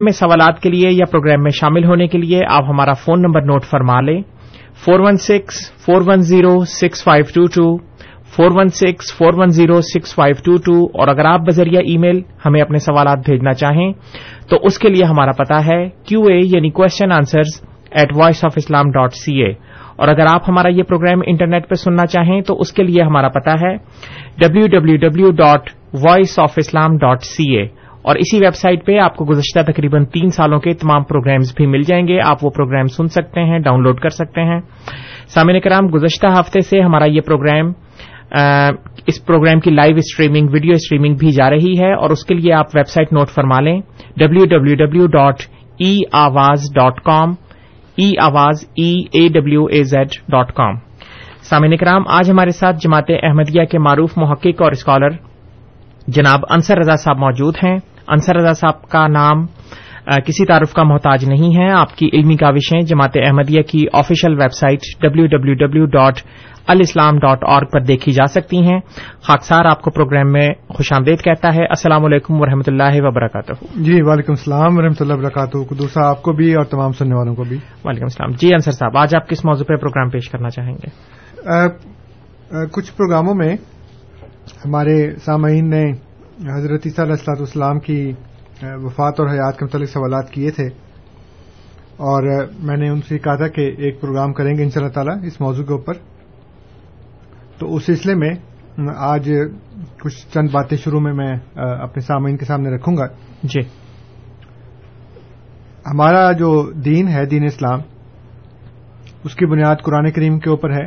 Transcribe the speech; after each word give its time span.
میں 0.00 0.12
سوالات 0.12 0.60
کے 0.60 0.68
لیے 0.68 0.90
یا 0.90 1.04
پروگرام 1.10 1.42
میں 1.42 1.50
شامل 1.50 1.84
ہونے 1.84 2.06
کے 2.08 2.18
لیے 2.18 2.40
آپ 2.48 2.64
ہمارا 2.68 2.92
فون 2.92 3.22
نمبر 3.22 3.42
نوٹ 3.42 3.64
فرما 3.64 4.00
لیں۔ 4.00 4.22
Four 4.84 5.00
one 5.00 5.16
six, 5.16 5.56
four 5.84 6.02
one 6.06 6.20
zero, 6.20 6.64
six 6.64 7.04
five 7.04 7.24
two 7.34 7.46
two, 7.46 7.76
four 8.36 8.50
one 8.50 8.68
six, 8.68 9.12
four 9.16 9.32
one 9.36 9.48
zero, 9.48 9.80
six 9.80 10.14
five 10.14 10.34
two 10.44 10.56
two 10.56 10.84
اور 10.84 11.08
اگر 11.08 11.24
آپ 11.24 11.40
بذریعہ 11.40 11.82
ای 11.86 11.96
میل 11.98 12.20
ہمیں 12.46 12.60
اپنے 12.60 12.78
سوالات 12.78 13.18
بھیجنا 13.18 13.52
چاہیں 13.52 13.92
تو 14.48 14.56
اس 14.62 14.78
کے 14.78 14.88
لیے 14.88 15.04
ہمارا 15.04 15.32
پتا 15.32 15.64
ہے 15.66 15.88
کیو 16.04 16.22
اے 16.22 16.38
یعنی 16.44 16.70
question 16.70 17.12
answers 17.12 17.60
at 17.90 18.12
voice 18.16 18.44
of 18.44 18.52
Islam 18.56 18.90
dot 18.90 19.14
C 19.14 19.42
A 19.42 19.52
اور 19.96 20.08
اگر 20.08 20.26
آپ 20.26 20.48
ہمارا 20.48 20.68
یہ 20.68 20.82
پروگرام 20.82 21.20
انٹرنیٹ 21.26 21.68
پہ 21.68 21.74
سننا 21.74 22.06
چاہیں 22.06 22.40
تو 22.40 22.60
اس 22.60 22.72
کے 22.72 22.82
لیے 22.82 23.02
ہمارا 23.02 23.28
پتا 23.28 23.52
ہے 23.52 23.76
W 24.38 24.66
W 24.66 24.96
W 24.96 25.30
dot 25.30 25.70
voice 26.02 26.38
of 26.38 26.52
Islam 26.56 26.96
dot 26.96 27.22
C 27.22 27.56
A 27.56 27.66
اور 28.02 28.16
اسی 28.16 28.36
ویب 28.36 28.54
سائٹ 28.54 28.86
پہ 28.86 28.98
آپ 28.98 29.16
کو 29.16 29.24
گزشتہ 29.24 29.60
تقریباً 29.72 30.04
تین 30.04 30.28
سالوں 30.28 30.58
کے 30.60 30.74
تمام 30.74 31.04
پروگرامز 31.04 31.52
بھی 31.56 31.66
مل 31.66 31.82
جائیں 31.82 32.06
گے۔ 32.08 32.20
آپ 32.24 32.44
وہ 32.44 32.50
پروگرام 32.50 32.86
سن 32.86 33.06
سکتے 33.06 33.40
ہیں، 33.40 33.58
ڈاؤن 33.58 33.82
لوڈ 33.82 34.00
کر 34.00 34.08
سکتے 34.08 34.40
ہیں۔ 34.40 34.60
سامعین 35.28 35.60
کرام، 35.60 35.86
گزشتہ 35.86 36.26
ہفتے 36.26 36.60
سے 36.60 36.80
ہمارا 36.80 37.04
یہ 37.04 37.20
پروگرام 37.20 37.72
اس 39.06 39.24
پروگرام 39.26 39.60
کی 39.60 39.70
لائیو 39.70 39.96
اسٹریمنگ 39.96 40.48
ویڈیو 40.52 40.72
اسٹریمنگ 40.72 41.14
بھی 41.14 41.30
جا 41.32 41.50
رہی 41.50 41.72
ہے 41.80 41.92
اور 41.92 42.10
اس 42.10 42.24
کے 42.24 42.34
لیے 42.34 42.52
آپ 42.52 42.66
ویب 42.74 42.88
سائٹ 42.88 43.12
نوٹ 43.12 43.28
فرما 43.28 43.60
لیں۔ 43.60 43.80
W 44.16 44.44
W 44.44 44.74
W 44.74 45.06
dot 45.06 45.42
E 45.78 45.96
Awaz 46.12 46.72
dot 46.74 47.00
com 47.00 47.34
E 47.96 48.12
Awaz 48.20 48.64
E 48.76 48.92
A 49.12 49.28
W 49.28 49.64
A 49.64 49.82
Z 49.82 50.08
dot 50.28 50.52
com 50.52 50.74
سامعین 51.42 51.76
کرام، 51.76 52.02
آج 52.08 52.30
ہمارے 52.30 52.50
ساتھ 52.50 52.76
جماعت 52.76 53.10
احمدیہ 53.22 53.64
کے 53.64 53.78
معروف 53.78 54.12
محقق 54.16 54.62
اور 54.62 54.72
اسکالر 54.72 55.10
جناب 56.06 56.40
انصر 56.50 56.78
رضا 56.78 56.96
صاحب 56.96 57.18
موجود 57.18 57.54
ہیں۔ 57.64 57.76
انصر 58.10 58.36
رضا 58.36 58.52
صاحب 58.52 58.82
کا 58.82 59.06
نام 59.08 59.46
کسی 60.26 60.44
تعارف 60.46 60.72
کا 60.72 60.82
محتاج 60.82 61.24
نہیں 61.24 61.56
ہے۔ 61.56 61.70
آپ 61.72 61.96
کی 61.96 62.08
علمی 62.12 62.36
کاوشیں 62.36 62.80
جماعت 62.80 63.16
احمدیہ 63.16 63.62
کی 63.62 63.84
official 63.92 64.32
website 64.52 64.80
W 65.02 65.26
W 65.26 65.54
W 65.54 65.84
dot 65.86 66.20
Alislam 66.66 67.18
dot 67.18 67.44
اور 67.44 67.62
پر 67.64 67.80
دیکھی 67.80 68.12
جا 68.12 68.26
سکتی 68.26 68.58
ہیں۔ 68.60 68.78
خاکسار 69.22 69.64
آپ 69.64 69.80
کو 69.82 69.90
پروگرام 69.90 70.32
میں 70.32 70.48
خوش 70.68 70.92
آمدید 70.92 71.22
کہتا 71.24 71.54
ہے۔ 71.54 71.64
السلام 71.64 72.04
علیکم 72.04 72.40
و 72.40 72.46
رحمۃ 72.46 72.66
اللہ 72.66 72.98
وبرکاتہ۔ 72.98 73.52
جی 73.76 74.02
وعلیکم 74.02 74.32
السلام 74.32 74.78
و 74.78 74.82
رحمۃ 74.82 75.00
اللہ 75.00 75.14
وبرکاتہ۔ 75.14 75.74
دوسرا 75.74 76.08
آپ 76.08 76.22
کو 76.22 76.32
بھی 76.32 76.54
اور 76.54 76.64
تمام 76.64 76.92
سننے 76.92 77.14
والوں 77.14 77.34
کو 77.34 77.44
بھی۔ 77.44 77.56
وعلیکم 77.84 78.04
السلام۔ 78.04 78.30
جی 78.30 78.52
انصر 78.52 78.72
صاحب 78.72 78.96
آج 78.96 79.14
آپ 79.14 79.28
کس 79.28 79.44
موضوع 79.44 79.66
پہ 79.66 79.76
پروگرام 79.76 80.10
پیش 80.10 80.28
کرنا 80.28 80.50
چاہیں 80.50 80.74
گے؟ 80.74 80.88
کچھ 82.72 82.92
پروگراموں 82.96 83.34
میں 83.34 83.56
ہمارے 84.64 85.10
سامعین 85.24 85.70
نے 85.70 85.84
حضرت 86.48 86.80
عیسیٰ 86.84 87.04
علیہ 87.04 87.30
والسلام 87.30 87.80
کی 87.80 88.12
وفات 88.62 89.20
اور 89.20 89.28
حیات 89.28 89.58
کے 89.58 89.64
متعلق 89.64 89.90
سوالات 89.90 90.30
کیے 90.30 90.50
تھے۔ 90.50 90.66
اور 91.96 92.46
میں 92.58 92.76
نے 92.76 92.88
ان 92.88 93.00
سے 93.02 93.18
کہا 93.18 93.34
تھا 93.34 93.48
کہ 93.48 93.74
ایک 93.78 94.00
پروگرام 94.00 94.32
کریں 94.32 94.54
گے 94.56 94.62
ان 94.62 94.70
شاء 94.70 94.80
اللہ 94.80 94.92
تعالیٰ 94.92 95.16
اس 95.24 95.40
موضوع 95.40 95.64
کے 95.64 95.72
اوپر۔ 95.72 95.94
تو 97.58 97.74
اس 97.74 97.84
سلسلے 97.84 98.14
میں 98.14 98.30
آج 98.96 99.32
کچھ 100.02 100.26
چند 100.34 100.48
باتیں 100.52 100.78
شروع 100.78 101.00
میں 101.00 101.12
میں 101.12 101.36
اپنے 101.54 102.00
سامعین 102.00 102.36
کے 102.36 102.44
سامنے 102.44 102.70
رکھوں 102.70 102.96
گا۔ 102.96 103.06
جی۔ 103.42 103.60
ہمارا 105.86 106.32
جو 106.32 106.72
دین 106.72 107.08
ہے 107.08 107.26
دین 107.26 107.44
اسلام 107.44 107.80
اس 109.24 109.34
کی 109.34 109.46
بنیاد 109.46 109.76
قرآن 109.84 110.10
کریم 110.10 110.38
کے 110.38 110.50
اوپر 110.50 110.70
ہے۔ 110.70 110.84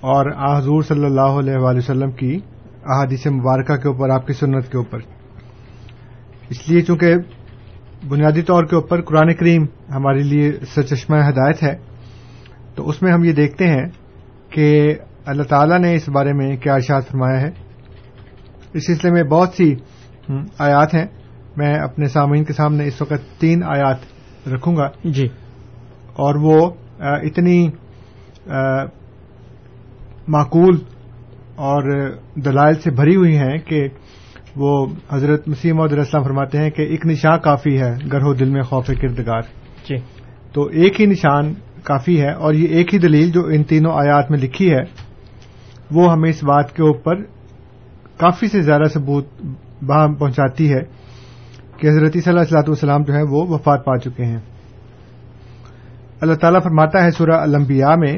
اور 0.00 0.56
حضور 0.58 0.82
صلی 0.82 1.04
اللہ 1.04 1.20
علیہ 1.20 1.56
وآلہ 1.56 1.78
وسلم 1.78 2.10
کی 2.10 2.38
احادیث 2.86 3.26
مبارکہ 3.26 3.76
کے 3.76 3.88
اوپر 3.88 4.10
آپ 4.10 4.26
کی 4.26 4.32
سنت 4.32 4.72
کے 4.72 4.76
اوپر۔ 4.76 4.98
اس 6.50 6.68
لیے 6.68 6.82
چونکہ 6.82 7.14
بنیادی 8.08 8.42
طور 8.42 8.64
کے 8.64 8.74
اوپر 8.76 9.02
قرآن 9.02 9.34
کریم 9.34 9.62
ہمارے 9.90 10.22
لیے 10.22 10.52
سرچشمہ 10.74 11.16
ہدایت 11.28 11.62
ہے 11.62 11.76
تو 12.74 12.88
اس 12.88 13.02
میں 13.02 13.12
ہم 13.12 13.24
یہ 13.24 13.32
دیکھتے 13.32 13.66
ہیں 13.66 13.86
کہ 14.50 14.94
اللہ 15.26 15.42
تعالی 15.42 15.78
نے 15.78 15.94
اس 15.94 16.08
بارے 16.08 16.32
میں 16.32 16.56
کیا 16.56 16.74
ارشاد 16.74 17.02
فرمایا 17.02 17.40
ہے۔ 17.40 17.50
اس 18.72 18.86
سلسلے 18.86 19.10
میں 19.10 19.22
بہت 19.22 19.48
سی 19.48 19.74
آیات 20.58 20.94
ہیں۔ 20.94 21.06
میں 21.56 21.74
اپنے 21.74 22.06
سامعین 22.06 22.44
کے 22.44 22.52
سامنے 22.52 22.86
اس 22.86 23.02
وقت 23.02 23.40
تین 23.40 23.64
آیات 23.64 23.96
رکھوں 24.48 24.76
گا۔ 24.76 24.88
جی۔ 25.04 25.26
اور 26.12 26.34
وہ 26.34 26.70
اتنی 27.00 27.68
معقول 30.28 30.78
اور 31.56 32.10
دلائل 32.34 32.74
سے 32.74 32.90
بھری 32.90 33.16
ہوئی 33.16 33.36
ہیں 33.36 33.58
کہ 33.58 33.88
وہ 34.56 34.86
حضرت 35.12 35.48
مسیم 35.48 35.80
علیہ 35.80 35.98
السلام 35.98 36.22
فرماتے 36.22 36.58
ہیں 36.58 36.70
کہ 36.70 36.82
ایک 36.82 37.06
نشان 37.06 37.38
کافی 37.38 37.80
ہے 37.80 37.94
گرہو 38.12 38.34
دل 38.34 38.50
میں 38.50 38.62
خوف 38.62 38.86
کردگار۔ 38.86 39.40
جی۔ 39.88 39.96
تو 40.52 40.64
ایک 40.64 41.00
ہی 41.00 41.06
نشان 41.06 41.54
کافی 41.84 42.20
ہے 42.20 42.32
اور 42.32 42.54
یہ 42.54 42.68
ایک 42.68 42.94
ہی 42.94 42.98
دلیل 42.98 43.30
جو 43.30 43.40
ان 43.46 43.62
تینوں 43.62 43.92
آیات 43.92 44.30
میں 44.30 44.38
لکھی 44.38 44.72
ہے 44.72 44.82
وہ 45.90 46.12
ہمیں 46.12 46.30
اس 46.30 46.44
بات 46.44 46.76
کے 46.76 46.82
اوپر 46.82 47.22
کافی 48.16 48.46
سے 48.46 48.62
زیادہ 48.62 48.88
ثبوت 48.92 49.26
باہم 49.86 50.14
پہنچاتی 50.14 50.72
ہے 50.72 50.80
کہ 51.76 51.86
حضرت 51.86 52.12
صلی 52.12 52.22
اللہ 52.26 52.40
علیہ 52.40 52.58
والسلام 52.58 53.02
جو 53.02 53.14
ہے 53.14 53.22
وہ 53.22 53.46
وفات 53.46 53.84
پا 53.84 53.98
چکے 53.98 54.24
ہیں۔ 54.24 54.38
اللہ 56.20 56.34
تعالیٰ 56.34 56.62
فرماتا 56.62 57.04
ہے 57.04 57.10
سورہ 57.10 57.30
الانبیاء 57.30 57.94
میں 57.94 58.16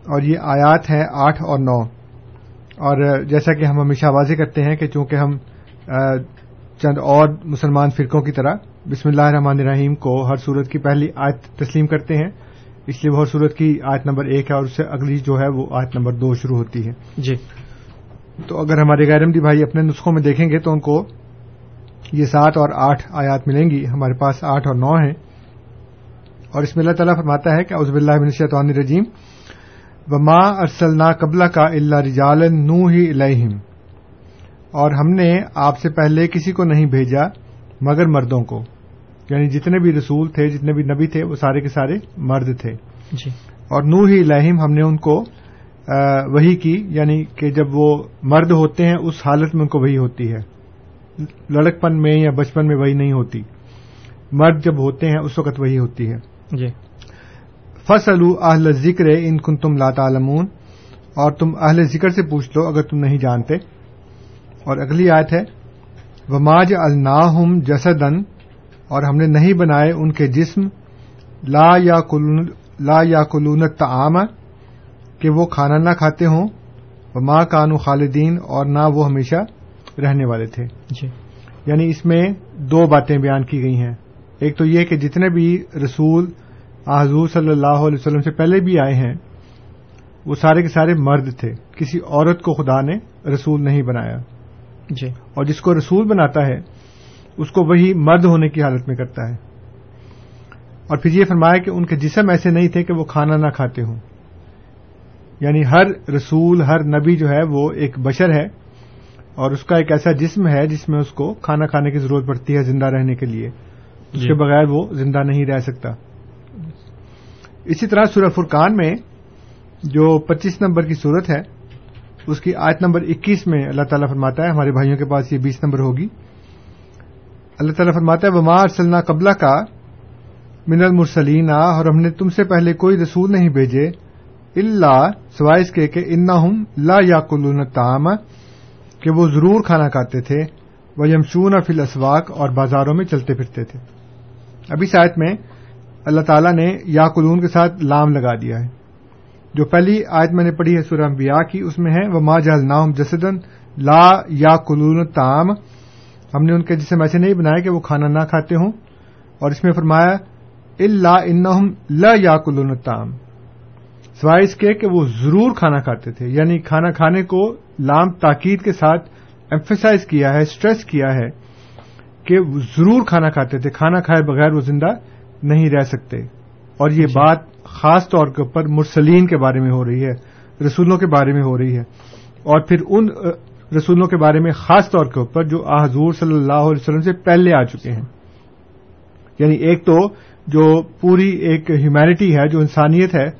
اور 0.00 0.22
یہ 0.22 0.38
آیات 0.38 0.90
ہیں 0.90 1.04
آٹھ 1.12 1.42
اور 1.42 1.58
نو۔ 1.58 1.99
اور 2.80 3.22
جیسا 3.24 3.54
کہ 3.54 3.64
ہم 3.64 3.80
ہمیشہ 3.80 4.06
واضح 4.06 4.34
کرتے 4.34 4.62
ہیں 4.62 4.76
کہ 4.76 4.86
چونکہ 4.86 5.16
ہم 5.16 5.30
چند 6.78 6.98
اور 6.98 7.28
مسلمان 7.44 7.90
فرقوں 7.90 8.20
کی 8.20 8.32
طرح 8.32 8.54
بسم 8.86 9.08
اللہ 9.08 9.22
الرحمن 9.22 9.60
الرحیم 9.60 9.94
کو 9.94 10.26
ہر 10.26 10.36
صورت 10.36 10.68
کی 10.68 10.78
پہلی 10.78 11.08
آیت 11.16 11.58
تسلیم 11.58 11.86
کرتے 11.86 12.16
ہیں 12.16 12.30
اس 12.86 13.04
لیے 13.04 13.12
وہ 13.12 13.18
ہر 13.18 13.24
صورت 13.24 13.54
کی 13.54 13.78
آیت 13.84 14.06
نمبر 14.06 14.24
ایک 14.24 14.50
ہے 14.50 14.56
اور 14.56 14.64
اس 14.64 14.76
سے 14.76 14.82
اگلی 14.82 15.16
جو 15.16 15.38
ہے 15.38 15.48
وہ 15.48 15.66
آیت 15.70 15.96
نمبر 15.96 16.12
دو 16.12 16.34
شروع 16.34 16.56
ہوتی 16.56 16.86
ہے۔ 16.86 16.92
جی۔ 17.16 17.34
تو 18.46 18.60
اگر 18.60 18.78
ہمارے 18.78 19.12
غیرمدی 19.12 19.40
بھائی 19.40 19.62
اپنے 19.62 19.82
نسخوں 19.82 20.12
میں 20.12 20.22
دیکھیں 20.22 20.46
گے 20.46 20.58
تو 20.58 20.72
ان 20.72 20.80
کو 20.80 21.04
یہ 22.12 22.24
سات 22.24 22.56
اور 22.56 22.68
آٹھ 22.74 23.02
آیات 23.10 23.48
ملیں 23.48 23.70
گی 23.70 23.86
ہمارے 23.86 24.18
پاس 24.18 24.44
آٹھ 24.44 24.68
اور 24.68 24.76
نو 24.76 24.94
ہیں۔ 24.94 25.12
اور 26.52 26.62
اس 26.62 26.76
میں 26.76 26.84
اللہ 26.84 26.96
تعالیٰ 26.96 27.16
فرماتا 27.16 27.56
ہے 27.56 27.64
کہ 27.64 27.74
عزب 27.74 27.94
اللہ 27.94 28.12
الشیطان 28.12 28.68
الرجیم 28.68 29.02
وما 30.10 30.60
ارسلنا 30.60 31.12
قبلہ 31.12 31.44
کا 31.44 31.62
اللہ 31.62 31.96
رجال 31.96 32.66
نو 32.66 32.86
ہی 32.86 33.10
الہم 33.10 33.56
اور 34.70 34.90
ہم 34.90 35.14
نے 35.14 35.40
آپ 35.54 35.78
سے 35.78 35.90
پہلے 35.90 36.28
کسی 36.28 36.52
کو 36.52 36.64
نہیں 36.64 36.86
بھیجا 36.86 37.22
مگر 37.80 38.06
مردوں 38.06 38.44
کو۔ 38.44 38.62
یعنی 39.30 39.46
جتنے 39.46 39.78
بھی 39.78 39.92
رسول 39.92 40.28
تھے 40.28 40.48
جتنے 40.48 40.72
بھی 40.72 40.82
نبی 40.82 41.06
تھے 41.06 41.24
وہ 41.24 41.34
سارے 41.34 41.60
کے 41.60 41.68
سارے 41.68 41.94
مرد 42.16 42.60
تھے۔ 42.60 42.72
جی۔ 43.12 43.28
اور 43.70 43.82
نو 43.82 44.04
ہی 44.04 44.20
الہم 44.20 44.60
ہم 44.60 44.72
نے 44.72 44.82
ان 44.82 44.96
کو 44.96 45.24
وہی 46.26 46.56
کی 46.56 46.84
یعنی 46.88 47.24
کہ 47.24 47.50
جب 47.50 47.66
وہ 47.72 48.02
مرد 48.22 48.50
ہوتے 48.50 48.86
ہیں 48.86 48.96
اس 49.02 49.14
حالت 49.26 49.54
میں 49.54 49.62
ان 49.62 49.68
کو 49.68 49.80
وہی 49.80 49.98
ہوتی 49.98 50.32
ہے۔ 50.32 50.38
لڑکپن 51.50 52.02
میں 52.02 52.12
یا 52.12 52.30
بچپن 52.30 52.66
میں 52.66 52.76
وہی 52.76 52.94
نہیں 52.94 53.12
ہوتی۔ 53.12 53.42
مرد 54.32 54.64
جب 54.64 54.78
ہوتے 54.78 55.06
ہیں 55.06 55.18
اس 55.24 55.38
وقت 55.38 55.60
وہی 55.60 55.78
ہوتی 55.78 56.12
ہے۔ 56.12 56.16
جی۔ 56.52 56.66
فصل 57.90 58.20
اہل 58.42 58.72
ذکر 58.72 59.04
ان 59.18 59.40
کن 59.40 59.56
تم 59.56 59.76
لاتعلمون 59.76 60.46
اور 61.16 61.32
تم 61.32 61.52
اہل 61.60 61.82
ذکر 61.82 62.08
سے 62.08 62.22
پوچھ 62.22 62.50
لو 62.56 62.66
اگر 62.66 62.82
تم 62.82 62.98
نہیں 62.98 63.18
جانتے۔ 63.18 63.54
اور 64.64 64.76
اگلی 64.76 65.10
آیت 65.10 65.32
ہے 65.32 65.42
وماج 66.28 66.74
الناہم 66.74 67.60
جسدن 67.60 68.18
اور 68.88 69.02
ہم 69.02 69.16
نے 69.16 69.26
نہیں 69.26 69.52
بنائے 69.52 69.92
ان 69.92 70.12
کے 70.12 70.26
جسم 70.26 70.60
لا 71.48 71.76
یا 71.76 71.96
لا 72.80 73.02
یا 73.02 73.24
کلون 73.24 73.68
تعام 73.68 74.12
کہ 75.18 75.30
وہ 75.30 75.46
کھانا 75.46 75.78
نہ 75.78 75.90
کھاتے 75.98 76.26
ہوں۔ 76.26 76.48
وما 77.14 77.44
کانو 77.44 77.76
خالدین 77.76 78.38
اور 78.48 78.66
نہ 78.66 78.78
وہ 78.94 79.04
ہمیشہ 79.04 79.36
رہنے 80.00 80.24
والے 80.24 80.46
تھے۔ 80.46 80.66
جی۔ 80.66 81.08
یعنی 81.66 81.88
اس 81.88 82.06
میں 82.06 82.22
دو 82.56 82.86
باتیں 82.86 83.18
بیان 83.18 83.44
کی 83.44 83.62
گئی 83.62 83.76
ہیں۔ 83.76 83.94
ایک 84.38 84.56
تو 84.56 84.64
یہ 84.64 84.84
کہ 84.84 84.96
جتنے 84.96 85.28
بھی 85.28 85.64
رسول 85.84 86.30
حضور 86.88 87.28
صلی 87.28 87.48
اللہ 87.48 87.66
علیہ 87.66 87.98
وسلم 88.00 88.20
سے 88.20 88.30
پہلے 88.30 88.60
بھی 88.60 88.78
آئے 88.78 88.94
ہیں۔ 88.94 89.14
وہ 90.26 90.34
سارے 90.34 90.62
کے 90.62 90.68
سارے 90.68 90.94
مرد 90.94 91.34
تھے۔ 91.36 91.54
کسی 91.76 91.98
عورت 92.06 92.42
کو 92.42 92.54
خدا 92.54 92.80
نے 92.80 92.94
رسول 93.34 93.64
نہیں 93.64 93.82
بنایا۔ 93.82 94.18
جی۔ 94.90 95.08
اور 95.08 95.44
جس 95.44 95.60
کو 95.60 95.78
رسول 95.78 96.06
بناتا 96.08 96.46
ہے 96.46 96.60
اس 97.36 97.50
کو 97.50 97.64
وہی 97.64 97.94
مرد 97.94 98.24
ہونے 98.24 98.48
کی 98.48 98.62
حالت 98.62 98.88
میں 98.88 98.96
کرتا 98.96 99.28
ہے۔ 99.28 99.34
اور 100.86 100.96
پھر 100.96 101.10
یہ 101.10 101.24
فرمایا 101.24 101.58
کہ 101.58 101.70
ان 101.70 101.86
کے 101.86 101.96
جسم 101.96 102.30
ایسے 102.30 102.50
نہیں 102.50 102.68
تھے 102.68 102.84
کہ 102.84 102.94
وہ 102.94 103.04
کھانا 103.04 103.36
نہ 103.36 103.50
کھاتے 103.50 103.82
ہوں۔ 103.82 103.96
یعنی 105.40 105.62
ہر 105.64 106.10
رسول 106.16 106.62
ہر 106.62 106.84
نبی 106.84 107.16
جو 107.16 107.28
ہے 107.28 107.40
وہ 107.48 107.72
ایک 107.72 107.98
بشر 107.98 108.32
ہے۔ 108.32 108.46
اور 109.34 109.50
اس 109.50 109.64
کا 109.64 109.76
ایک 109.76 109.92
ایسا 109.92 110.12
جسم 110.12 110.48
ہے 110.48 110.66
جس 110.66 110.88
میں 110.88 111.00
اس 111.00 111.08
کو 111.08 111.34
کھانا 111.34 111.66
کھانے 111.66 111.90
کی 111.90 111.98
ضرورت 111.98 112.26
پڑتی 112.26 112.56
ہے 112.56 112.62
زندہ 112.62 112.86
رہنے 112.86 113.14
کے 113.14 113.26
لیے۔ 113.26 113.50
اس 114.12 114.22
کے 114.22 114.34
بغیر 114.34 114.64
وہ 114.68 114.88
زندہ 114.92 115.22
نہیں 115.22 115.46
رہ 115.46 115.58
سکتا۔ 115.58 115.92
اسی 117.64 117.86
طرح 117.86 118.04
سورہ 118.04 118.28
فرقان 118.28 118.76
میں 118.76 118.94
جو 119.82 120.18
پچیس 120.18 120.60
نمبر 120.60 120.82
کی 120.82 120.94
صورت 120.94 121.30
ہے، 121.30 121.42
اس 122.26 122.40
کی 122.40 122.54
آیت 122.54 122.82
نمبر 122.82 123.02
اکیس 123.02 123.46
میں 123.46 123.64
اللہ 123.68 123.82
تعالیٰ 123.82 124.08
فرماتا 124.08 124.42
ہے، 124.42 124.50
ہمارے 124.50 124.72
بھائیوں 124.72 124.96
کے 124.96 125.04
پاس 125.04 125.32
یہ 125.32 125.38
بیس 125.38 125.64
نمبر 125.64 125.78
ہوگی۔ 125.78 126.06
اللہ 127.58 127.72
تعالیٰ 127.72 127.94
فرماتا 127.94 128.26
ہے، 128.26 128.32
وما 128.32 128.54
ارسلنا 128.54 129.00
قبلہ 129.00 129.30
کا 129.30 129.60
من 130.66 130.84
المرسلین 130.84 131.50
اور 131.50 131.86
ہم 131.86 132.00
نے 132.00 132.10
تم 132.10 132.28
سے 132.28 132.44
پہلے 132.44 132.72
کوئی 132.72 132.96
رسول 132.96 133.32
نہیں 133.32 133.48
بھیجے 133.48 133.88
اللہ 134.56 135.10
سوائے 135.38 135.62
اس 135.62 135.70
کے 135.70 135.86
کہ 135.88 136.04
انا 136.06 136.42
ہم 136.42 136.64
لا 136.76 136.96
یا 137.02 137.20
تام 137.72 138.16
کہ 139.00 139.10
وہ 139.10 139.28
ضرور 139.28 139.62
کھانا 139.62 139.88
کھاتے 139.88 140.20
تھے 140.20 140.40
وہ 140.96 141.08
یمشون 141.08 141.60
فل 141.60 141.80
اسواق 141.80 142.30
اور 142.30 142.48
بازاروں 142.48 142.94
میں 142.94 143.04
چلتے 143.04 143.34
پھرتے 143.34 143.64
تھے۔ 143.64 143.78
ابھی 144.68 144.86
شاید 144.86 145.10
میں 145.16 145.34
اللہ 146.04 146.20
تعالیٰ 146.20 146.52
نے 146.52 146.78
یا 146.84 147.08
قلون 147.08 147.40
کے 147.40 147.48
ساتھ 147.48 147.84
لام 147.84 148.08
لگا 148.08 148.34
دیا 148.34 148.60
ہے۔ 148.60 148.68
جو 149.54 149.64
پہلی 149.64 150.02
آیت 150.08 150.32
میں 150.32 150.44
نے 150.44 150.52
پڑھی 150.52 150.76
ہے 150.76 150.82
سورہ 150.82 151.02
انبیاء 151.02 151.42
کی، 151.42 151.60
اس 151.60 151.78
میں 151.78 151.92
ہے 151.92 152.08
وہ 152.08 152.20
ماں 152.20 152.40
جہل 152.40 152.68
نام 152.68 152.90
جسدن 152.90 153.36
لا 153.78 154.10
یا 154.28 154.56
قلون 154.56 155.06
تام 155.06 155.50
ہم 156.34 156.42
نے 156.42 156.52
ان 156.52 156.62
کے 156.62 156.76
جسم 156.76 157.02
ایسے 157.02 157.18
نہیں 157.18 157.34
بنایا 157.34 157.62
کہ 157.62 157.70
وہ 157.70 157.80
کھانا 157.80 158.08
نہ 158.08 158.18
کھاتے 158.18 158.54
ہوں۔ 158.54 158.72
اور 159.38 159.50
اس 159.50 159.64
میں 159.64 159.72
فرمایا 159.72 160.16
اللہ 160.78 161.18
ان 161.24 161.72
لا 161.90 162.12
یا 162.14 162.36
قلون 162.36 162.76
تام 162.76 163.10
سوائے 164.20 164.44
اس 164.44 164.54
کے 164.54 164.74
کہ 164.74 164.86
وہ 164.86 165.06
ضرور 165.06 165.50
کھانا 165.56 165.78
کھاتے 165.78 166.12
تھے 166.12 166.26
یعنی 166.26 166.58
کھانا 166.58 166.90
کھانے 166.90 167.22
کو 167.22 167.52
لام، 167.78 168.10
تاکید 168.10 168.62
کے 168.62 168.72
ساتھ 168.72 169.08
ایمفیسائز 169.50 170.06
کیا 170.06 170.32
ہے 170.32 170.42
اسٹریس 170.42 170.84
کیا 170.84 171.14
ہے 171.14 171.28
کہ 172.24 172.38
وہ 172.38 172.60
ضرور 172.60 173.02
کھانا 173.06 173.30
کھاتے 173.30 173.58
تھے، 173.58 173.70
کھانا 173.70 174.00
کھائے 174.00 174.22
بغیر 174.22 174.52
وہ 174.52 174.60
زندہ 174.60 175.09
نہیں 175.42 175.70
رہ 175.70 175.80
سکتے۔ 175.80 176.16
اور 176.76 176.90
یہ 176.90 177.06
بات 177.06 177.38
خاص 177.64 178.08
طور 178.08 178.26
کے 178.26 178.42
اوپر 178.42 178.66
مرسلین 178.66 179.26
کے 179.26 179.36
بارے 179.36 179.60
میں 179.60 179.70
ہو 179.70 179.84
رہی 179.84 180.04
ہے 180.04 180.12
رسولوں 180.66 180.98
کے 180.98 181.06
بارے 181.06 181.32
میں 181.32 181.42
ہو 181.42 181.58
رہی 181.58 181.74
ہے۔ 181.76 181.82
اور 182.42 182.60
پھر 182.60 182.76
ان 182.88 183.08
رسولوں 183.76 184.06
کے 184.06 184.16
بارے 184.16 184.40
میں 184.40 184.50
خاص 184.50 184.90
طور 184.90 185.04
کے 185.04 185.20
اوپر 185.20 185.44
جو 185.44 185.82
حضور 185.82 186.12
صلی 186.12 186.34
اللہ 186.34 186.52
علیہ 186.52 186.80
وسلم 186.80 187.00
سے 187.00 187.12
پہلے 187.12 187.52
آ 187.52 187.64
چکے 187.64 187.92
ہیں۔ 187.92 188.02
یعنی 189.38 189.54
ایک 189.54 189.84
تو 189.84 189.98
جو 190.46 190.82
پوری 190.82 191.28
ایک 191.28 191.70
ہیومینٹی 191.70 192.36
ہے 192.36 192.48
جو 192.48 192.58
انسانیت 192.58 193.14
ہے 193.14 193.30